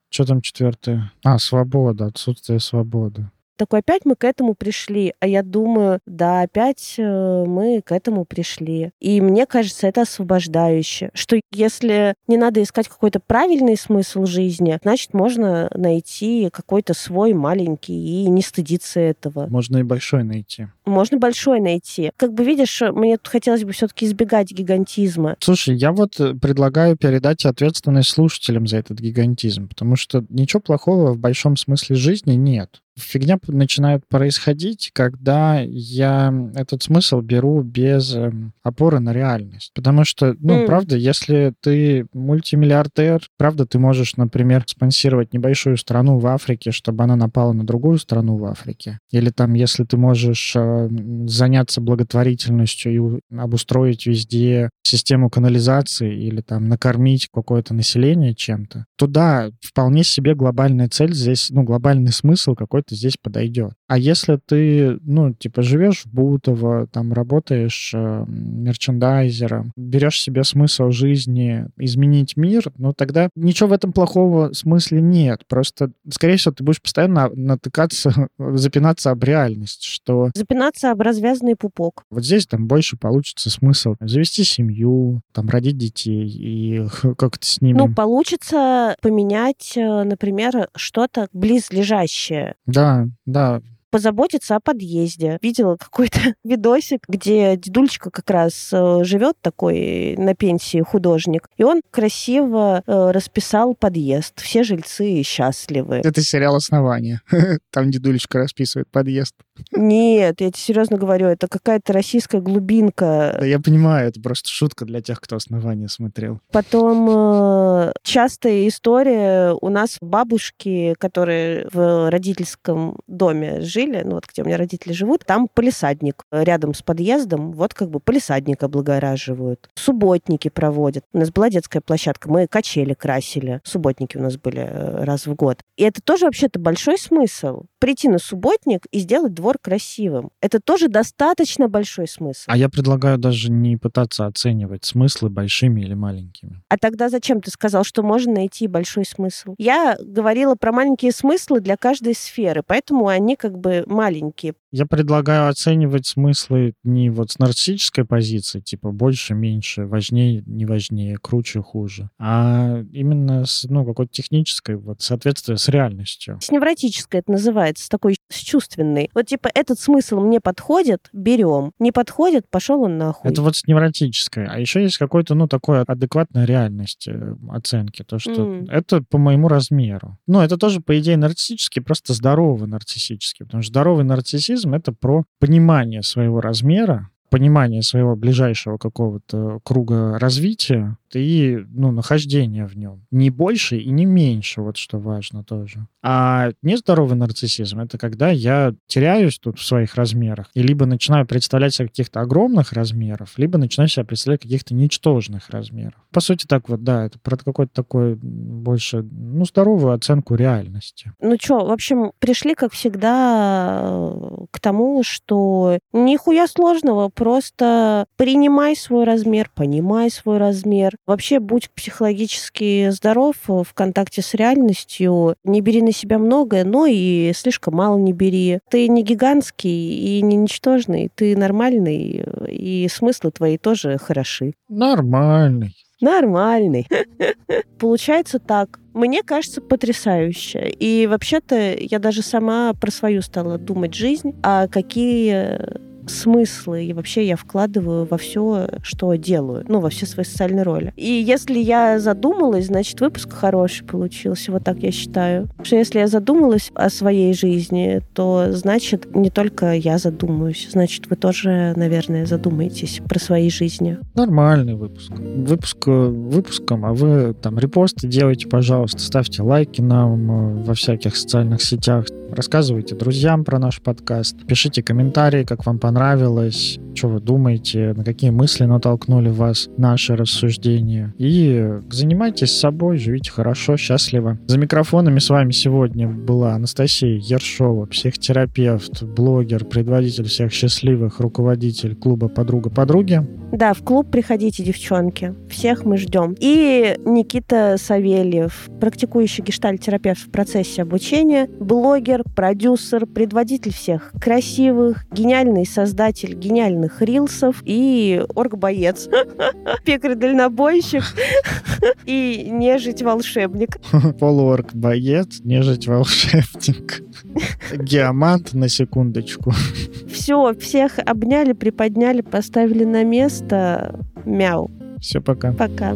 что 0.10 0.26
там 0.26 0.42
четвертое? 0.42 1.14
А, 1.24 1.40
свобода, 1.40 2.08
отсутствие 2.08 2.60
свободы 2.60 3.30
такой, 3.62 3.80
опять 3.82 4.06
мы 4.06 4.16
к 4.16 4.24
этому 4.24 4.56
пришли. 4.56 5.14
А 5.20 5.28
я 5.28 5.44
думаю, 5.44 6.00
да, 6.08 6.42
опять 6.42 6.96
э, 6.98 7.46
мы 7.46 7.82
к 7.86 7.92
этому 7.92 8.26
пришли. 8.26 8.90
И 9.00 9.22
мне 9.22 9.46
кажется, 9.46 9.86
это 9.86 10.02
освобождающе. 10.02 11.12
Что 11.14 11.40
если 11.52 12.16
не 12.28 12.38
надо 12.38 12.64
искать 12.64 12.88
какой-то 12.88 13.20
правильный 13.20 13.78
смысл 13.78 14.26
жизни, 14.26 14.80
значит, 14.82 15.14
можно 15.14 15.70
найти 15.76 16.50
какой-то 16.52 16.96
свой 16.96 17.34
маленький 17.34 18.24
и 18.24 18.30
не 18.30 18.42
стыдиться 18.42 19.00
этого. 19.00 19.46
Можно 19.48 19.78
и 19.78 19.84
большой 19.84 20.24
найти. 20.24 20.68
Можно 20.86 21.20
большой 21.20 21.60
найти. 21.60 22.12
Как 22.18 22.34
бы 22.34 22.44
видишь, 22.44 22.82
мне 22.82 23.18
тут 23.18 23.28
хотелось 23.28 23.64
бы 23.64 23.74
все-таки 23.74 24.08
избегать 24.08 24.52
гигантизма. 24.52 25.36
Слушай, 25.40 25.76
я 25.76 25.92
вот 25.92 26.20
э, 26.20 26.34
предлагаю 26.34 26.98
передать 26.98 27.46
ответственность 27.46 28.10
слушателям 28.10 28.66
за 28.66 28.78
этот 28.78 29.00
гигантизм, 29.00 29.68
потому 29.68 29.98
что 29.98 30.26
ничего 30.30 30.62
плохого 30.62 31.14
в 31.14 31.20
большом 31.20 31.58
смысле 31.58 31.96
жизни 31.96 32.34
нет 32.34 32.82
фигня 32.98 33.40
начинает 33.48 34.08
происходить, 34.08 34.92
когда 34.94 35.60
я 35.62 36.34
этот 36.56 36.84
смысл 36.84 37.22
беру 37.22 37.62
без 37.62 38.14
эм, 38.16 38.54
опоры 38.64 39.00
на 39.00 39.14
реальность. 39.14 39.72
Потому 39.74 40.04
что, 40.04 40.36
ну, 40.40 40.64
mm. 40.64 40.66
правда, 40.66 40.98
если 40.98 41.54
ты 41.62 42.06
мультимиллиардер, 42.14 43.28
правда, 43.38 43.66
ты 43.66 43.80
можешь, 43.80 44.18
например, 44.18 44.64
спонсировать 44.68 45.34
небольшую 45.34 45.78
страну 45.78 46.18
в 46.18 46.28
Африке, 46.28 46.72
чтобы 46.72 47.04
она 47.04 47.16
напала 47.16 47.54
на 47.54 47.66
другую 47.66 47.98
страну 47.98 48.38
в 48.38 48.46
Африке. 48.46 49.00
Или 49.12 49.30
там, 49.30 49.54
если 49.54 49.84
ты 49.84 49.98
можешь 49.98 50.54
э, 50.56 50.90
заняться 51.26 51.82
благотворительностью 51.82 52.92
и 52.92 53.36
обустроить 53.38 54.06
везде 54.06 54.70
систему 54.84 55.30
канализации 55.30 56.14
или 56.14 56.42
там 56.42 56.68
накормить 56.68 57.30
какое-то 57.34 57.74
население 57.74 58.36
чем-то, 58.36 58.86
то 58.98 59.08
да, 59.08 59.50
вполне 59.62 60.04
себе 60.04 60.36
глобальная 60.36 60.90
цель 60.90 61.14
здесь, 61.14 61.50
ну, 61.50 61.64
глобальный 61.64 62.12
смысл 62.12 62.56
какой-то 62.82 62.96
здесь 62.96 63.18
подойдет. 63.22 63.74
А 63.88 63.98
если 63.98 64.40
ты, 64.44 64.98
ну, 65.02 65.34
типа, 65.34 65.62
живешь 65.62 66.04
в 66.06 66.14
Бутово, 66.14 66.88
там, 66.88 67.14
работаешь 67.14 67.92
э, 67.94 68.26
мерчендайзером, 68.28 69.72
берешь 69.76 70.22
себе 70.22 70.44
смысл 70.44 70.92
жизни 70.92 71.68
изменить 71.78 72.38
мир, 72.38 72.72
ну, 72.78 72.94
тогда 72.94 73.30
ничего 73.36 73.70
в 73.70 73.74
этом 73.74 73.94
плохого 73.94 74.54
смысле 74.54 75.02
нет. 75.02 75.44
Просто, 75.48 75.92
скорее 76.10 76.38
всего, 76.38 76.54
ты 76.54 76.64
будешь 76.64 76.82
постоянно 76.82 77.30
натыкаться, 77.34 78.28
запинаться 78.40 79.12
об 79.12 79.24
реальность, 79.24 79.84
что... 79.84 80.30
Запинаться 80.34 80.92
об 80.92 81.02
развязанный 81.02 81.56
пупок. 81.56 82.04
Вот 82.10 82.26
здесь 82.26 82.48
там 82.48 82.68
больше 82.68 82.98
получится 82.98 83.50
смысл 83.50 83.96
завести 84.00 84.44
семью, 84.44 85.22
там, 85.34 85.50
родить 85.50 85.78
детей 85.78 86.28
и 86.28 86.88
как-то 87.18 87.46
с 87.46 87.62
ними... 87.62 87.78
Ну, 87.78 87.94
получится 87.94 88.96
поменять, 89.02 89.74
э, 89.76 90.04
например, 90.04 90.70
что-то 90.76 91.28
близлежащее. 91.34 92.56
Да, 92.74 93.06
да, 93.26 93.62
позаботиться 93.92 94.56
о 94.56 94.60
подъезде. 94.60 95.38
Видела 95.42 95.76
какой-то 95.76 96.20
видосик, 96.44 97.02
где 97.08 97.56
дедульечка 97.56 98.10
как 98.10 98.30
раз 98.30 98.70
э, 98.72 99.04
живет 99.04 99.36
такой 99.42 100.16
на 100.18 100.34
пенсии 100.34 100.82
художник, 100.82 101.48
и 101.58 101.64
он 101.64 101.82
красиво 101.92 102.82
э, 102.86 103.12
расписал 103.12 103.76
подъезд. 103.76 104.40
Все 104.40 104.64
жильцы 104.64 105.22
счастливы. 105.24 106.02
Это 106.04 106.22
сериал 106.22 106.56
«Основание». 106.56 107.22
Там 107.72 107.92
дедулечка 107.92 108.40
расписывает 108.40 108.88
подъезд. 108.90 109.36
Нет, 109.74 110.42
я 110.42 110.52
тебе 110.52 110.60
серьезно 110.60 110.98
говорю, 110.98 111.28
это 111.28 111.48
какая-то 111.48 111.94
российская 111.94 112.42
глубинка. 112.42 113.36
Да 113.40 113.46
я 113.46 113.60
понимаю, 113.60 114.10
это 114.10 114.20
просто 114.22 114.50
шутка 114.50 114.86
для 114.86 115.02
тех, 115.02 115.20
кто 115.20 115.36
«Основание» 115.36 115.90
смотрел. 115.90 116.40
Потом 116.52 117.08
э, 117.10 117.92
частая 118.04 118.68
история 118.68 119.54
у 119.60 119.70
нас 119.70 119.98
бабушки, 120.02 120.96
которые 120.98 121.68
в 121.72 122.10
родительском 122.10 122.98
доме 123.08 123.62
жили, 123.62 123.81
жили, 123.82 124.02
ну 124.04 124.16
вот 124.16 124.26
где 124.28 124.42
у 124.42 124.46
меня 124.46 124.58
родители 124.58 124.94
живут, 124.94 125.26
там 125.26 125.48
полисадник 125.48 126.24
рядом 126.32 126.74
с 126.74 126.82
подъездом, 126.82 127.52
вот 127.52 127.74
как 127.74 127.90
бы 127.90 128.00
полисадник 128.00 128.64
облагораживают. 128.64 129.70
Субботники 129.76 130.50
проводят. 130.50 131.04
У 131.14 131.20
нас 131.20 131.32
была 131.32 131.50
детская 131.50 131.82
площадка, 131.82 132.30
мы 132.30 132.48
качели 132.48 132.94
красили. 132.94 133.62
Субботники 133.64 134.18
у 134.18 134.22
нас 134.22 134.38
были 134.38 134.62
э, 134.62 135.04
раз 135.04 135.28
в 135.28 135.36
год. 135.36 135.60
И 135.78 135.84
это 135.84 136.02
тоже 136.02 136.26
вообще-то 136.26 136.60
большой 136.60 136.98
смысл. 136.98 137.64
Прийти 137.82 138.10
на 138.10 138.20
субботник 138.20 138.86
и 138.92 139.00
сделать 139.00 139.34
двор 139.34 139.58
красивым. 139.60 140.30
Это 140.40 140.60
тоже 140.60 140.88
достаточно 140.88 141.68
большой 141.68 142.08
смысл. 142.08 142.44
А 142.46 142.56
я 142.56 142.70
предлагаю 142.70 143.18
даже 143.18 143.52
не 143.52 143.76
пытаться 143.76 144.28
оценивать 144.28 144.86
смыслы 144.86 145.32
большими 145.32 145.82
или 145.82 145.96
маленькими. 145.96 146.62
А 146.70 146.78
тогда 146.78 147.10
зачем 147.10 147.42
ты 147.42 147.50
сказал, 147.50 147.84
что 147.84 148.04
можно 148.04 148.34
найти 148.36 148.68
большой 148.68 149.04
смысл? 149.04 149.56
Я 149.58 149.98
говорила 150.00 150.54
про 150.54 150.72
маленькие 150.72 151.12
смыслы 151.12 151.60
для 151.60 151.76
каждой 151.76 152.14
сферы, 152.14 152.62
поэтому 152.64 153.08
они 153.08 153.36
как 153.36 153.58
бы 153.58 153.84
маленькие. 153.88 154.54
Я 154.72 154.86
предлагаю 154.86 155.50
оценивать 155.50 156.08
смыслы 156.08 156.76
не 156.84 157.10
вот 157.10 157.32
с 157.32 157.40
нарциссической 157.40 158.06
позиции, 158.06 158.62
типа 158.62 158.92
больше, 158.92 159.34
меньше, 159.34 159.86
важнее, 159.86 160.44
не 160.46 160.66
важнее, 160.66 161.18
круче, 161.18 161.62
хуже, 161.62 162.10
а 162.18 162.82
именно 162.94 163.46
с 163.46 163.66
ну, 163.66 163.86
какой-то 163.86 164.14
технической 164.14 164.78
вот 164.78 165.02
соответствие 165.02 165.58
с 165.58 165.68
реальностью. 165.68 166.40
С 166.42 166.52
невротической 166.52 167.20
это 167.20 167.32
называется, 167.34 167.71
с 167.78 167.90
такой 167.90 168.18
с 168.30 168.38
чувственной. 168.38 169.10
Вот 169.14 169.28
типа 169.28 169.50
этот 169.54 169.80
смысл 169.80 170.20
мне 170.20 170.40
подходит, 170.40 171.10
берем. 171.14 171.72
Не 171.80 171.92
подходит, 171.92 172.50
пошел 172.50 172.82
он 172.84 172.98
нахуй. 172.98 173.32
Это 173.32 173.42
вот 173.42 173.56
с 173.56 173.68
невротической. 173.68 174.48
А 174.48 174.60
еще 174.60 174.82
есть 174.82 174.98
какой-то, 174.98 175.36
ну, 175.36 175.48
такой 175.48 175.82
адекватной 175.82 176.46
реальности 176.46 177.12
э, 177.14 177.36
оценки. 177.52 178.04
То, 178.04 178.20
что 178.20 178.32
mm. 178.32 178.72
это 178.72 179.04
по 179.04 179.18
моему 179.18 179.48
размеру. 179.48 180.18
Ну, 180.28 180.42
это 180.42 180.58
тоже, 180.58 180.82
по 180.82 180.98
идее, 181.00 181.18
нарциссический, 181.18 181.82
просто 181.82 182.14
здоровый 182.14 182.68
нарциссический. 182.68 183.46
Потому 183.46 183.64
что 183.64 183.70
здоровый 183.70 184.06
нарциссизм— 184.06 184.74
это 184.76 184.92
про 184.92 185.24
понимание 185.40 186.04
своего 186.04 186.42
размера, 186.42 187.11
понимание 187.32 187.82
своего 187.82 188.16
ближайшего 188.16 188.78
какого-то 188.78 189.62
круга 189.64 190.20
развития 190.20 190.98
и 191.14 191.60
ну, 191.70 191.92
нахождение 191.92 192.68
в 192.68 192.78
нем. 192.78 193.06
Не 193.10 193.30
больше 193.30 193.78
и 193.78 193.90
не 193.90 194.06
меньше, 194.06 194.62
вот 194.62 194.78
что 194.78 195.00
важно 195.00 195.44
тоже. 195.44 195.88
А 196.04 196.52
нездоровый 196.62 197.18
нарциссизм— 197.18 197.80
это 197.82 197.98
когда 197.98 198.30
я 198.30 198.74
теряюсь 198.88 199.40
тут 199.40 199.60
в 199.60 199.66
своих 199.66 199.96
размерах 199.96 200.50
и 200.54 200.62
либо 200.62 200.86
начинаю 200.86 201.26
представлять 201.26 201.74
себя 201.74 201.88
каких-то 201.88 202.20
огромных 202.20 202.74
размеров, 202.74 203.34
либо 203.38 203.58
начинаю 203.58 203.88
себя 203.88 204.04
представлять 204.04 204.42
каких-то 204.42 204.74
ничтожных 204.74 205.50
размеров. 205.50 206.00
По 206.12 206.20
сути, 206.20 206.46
так 206.46 206.68
вот, 206.70 206.84
да, 206.84 207.06
это 207.06 207.18
про 207.20 207.38
какой-то 207.38 207.72
такой 207.74 208.16
больше, 208.16 209.04
ну, 209.04 209.46
здоровую 209.46 209.94
оценку 209.94 210.36
реальности. 210.36 211.14
Ну 211.22 211.38
что, 211.40 211.66
в 211.66 211.72
общем, 211.72 212.12
пришли, 212.20 212.56
как 212.56 212.74
всегда, 212.74 214.12
к 214.52 214.60
тому, 214.60 215.04
что 215.04 215.80
нихуя 215.94 216.48
сложного, 216.48 217.10
просто 217.22 218.06
принимай 218.18 218.76
свой 218.76 219.04
размер, 219.04 219.52
понимай 219.54 220.10
свой 220.10 220.38
размер, 220.38 220.96
Вообще, 221.06 221.40
будь 221.40 221.70
психологически 221.70 222.90
здоров 222.90 223.36
в 223.46 223.68
контакте 223.74 224.22
с 224.22 224.34
реальностью, 224.34 225.36
не 225.44 225.62
бери 225.62 225.82
на 225.82 225.92
себя 225.92 226.18
многое, 226.18 226.64
но 226.64 226.86
и 226.88 227.32
слишком 227.36 227.76
мало 227.76 227.98
не 227.98 228.14
бери. 228.14 228.60
Ты 228.70 228.88
не 228.88 229.04
гигантский 229.04 230.18
и 230.18 230.22
не 230.22 230.36
ничтожный, 230.36 231.12
ты 231.14 231.36
нормальный, 231.38 232.26
и 232.48 232.88
смыслы 232.90 233.32
твои 233.32 233.58
тоже 233.58 233.98
хороши. 233.98 234.54
Нормальный. 234.70 235.76
Нормальный. 236.00 236.88
Получается 237.80 238.40
так. 238.40 238.80
Мне 238.94 239.22
кажется, 239.22 239.62
потрясающе. 239.62 240.70
И 240.80 241.08
вообще-то 241.08 241.76
я 241.78 242.00
даже 242.00 242.24
сама 242.24 242.74
про 242.74 242.90
свою 242.90 243.22
стала 243.22 243.58
думать 243.58 243.94
жизнь, 243.94 244.34
а 244.42 244.68
какие 244.68 245.91
смыслы 246.12 246.86
и 246.86 246.94
вообще 246.94 247.26
я 247.28 247.36
вкладываю 247.36 248.08
во 248.10 248.18
все, 248.18 248.68
что 248.84 249.16
делаю, 249.16 249.66
ну, 249.68 249.80
во 249.80 249.90
все 249.90 250.06
свои 250.06 250.26
социальные 250.26 250.64
роли. 250.64 250.94
И 250.96 251.10
если 251.10 251.60
я 251.60 252.00
задумалась, 252.00 252.68
значит, 252.68 253.00
выпуск 253.02 253.32
хороший 253.34 253.86
получился, 253.86 254.52
вот 254.52 254.64
так 254.64 254.80
я 254.80 254.92
считаю. 254.92 255.48
Потому 255.48 255.66
что 255.66 255.76
если 255.76 256.00
я 256.00 256.08
задумалась 256.08 256.72
о 256.76 256.90
своей 256.90 257.34
жизни, 257.34 258.02
то 258.14 258.48
значит, 258.52 259.16
не 259.16 259.30
только 259.30 259.74
я 259.74 259.98
задумаюсь, 259.98 260.68
значит, 260.72 261.10
вы 261.10 261.16
тоже, 261.16 261.74
наверное, 261.76 262.26
задумаетесь 262.26 263.02
про 263.08 263.20
свои 263.20 263.50
жизни. 263.50 263.98
Нормальный 264.14 264.76
выпуск. 264.76 265.12
Выпуск 265.12 265.88
э, 265.88 265.92
выпуском, 265.92 266.86
а 266.86 266.94
вы 266.94 267.34
там 267.34 267.58
репосты 267.58 268.08
делайте, 268.08 268.48
пожалуйста, 268.48 269.00
ставьте 269.00 269.42
лайки 269.42 269.82
нам 269.82 270.32
э, 270.32 270.64
во 270.64 270.74
всяких 270.74 271.16
социальных 271.16 271.62
сетях, 271.62 272.06
рассказывайте 272.32 272.96
друзьям 272.96 273.44
про 273.44 273.60
наш 273.60 273.82
подкаст, 273.82 274.36
пишите 274.46 274.84
комментарии, 274.84 275.44
как 275.44 275.66
вам 275.66 275.80
понравилось 275.80 276.01
понравилось, 276.02 276.80
что 276.96 277.08
вы 277.08 277.20
думаете, 277.20 277.94
на 277.94 278.04
какие 278.04 278.30
мысли 278.30 278.66
натолкнули 278.66 279.30
вас 279.30 279.70
наши 279.78 280.16
рассуждения. 280.16 281.14
И 281.18 281.80
занимайтесь 281.90 282.58
собой, 282.58 282.98
живите 282.98 283.32
хорошо, 283.32 283.78
счастливо. 283.78 284.38
За 284.48 284.58
микрофонами 284.58 285.20
с 285.20 285.30
вами 285.30 285.52
сегодня 285.52 286.08
была 286.08 286.54
Анастасия 286.54 287.18
Ершова, 287.18 287.86
психотерапевт, 287.86 289.04
блогер, 289.04 289.66
предводитель 289.66 290.26
всех 290.26 290.52
счастливых, 290.52 291.20
руководитель 291.20 291.96
клуба 291.96 292.28
«Подруга 292.28 292.70
подруги». 292.70 293.26
Да, 293.52 293.74
в 293.74 293.84
клуб 293.84 294.10
приходите, 294.10 294.64
девчонки. 294.64 295.36
Всех 295.50 295.84
мы 295.84 295.98
ждем. 295.98 296.36
И 296.40 296.96
Никита 297.06 297.76
Савельев, 297.78 298.70
практикующий 298.80 299.44
гештальтерапевт 299.44 300.22
в 300.22 300.32
процессе 300.32 300.84
обучения, 300.84 301.48
блогер, 301.60 302.24
продюсер, 302.34 303.06
предводитель 303.06 303.74
всех 303.74 304.14
красивых, 304.22 305.06
гениальный 305.12 305.66
создатель 305.66 306.34
гениальных 306.82 307.02
рилсов 307.02 307.62
и 307.66 308.24
орг-боец, 308.36 309.08
пекарь-дальнобойщик 309.86 311.04
и 312.06 312.48
нежить-волшебник. 312.52 313.78
Полуорг-боец, 314.20 315.42
нежить-волшебник. 315.44 317.04
Геомант 317.76 318.54
на 318.54 318.68
секундочку. 318.70 319.54
Все, 320.12 320.54
всех 320.60 321.00
обняли, 321.00 321.54
приподняли, 321.54 322.22
поставили 322.22 322.84
на 322.84 323.04
место. 323.04 324.00
Мяу. 324.26 324.70
Все, 325.00 325.20
пока. 325.20 325.52
Пока. 325.54 325.96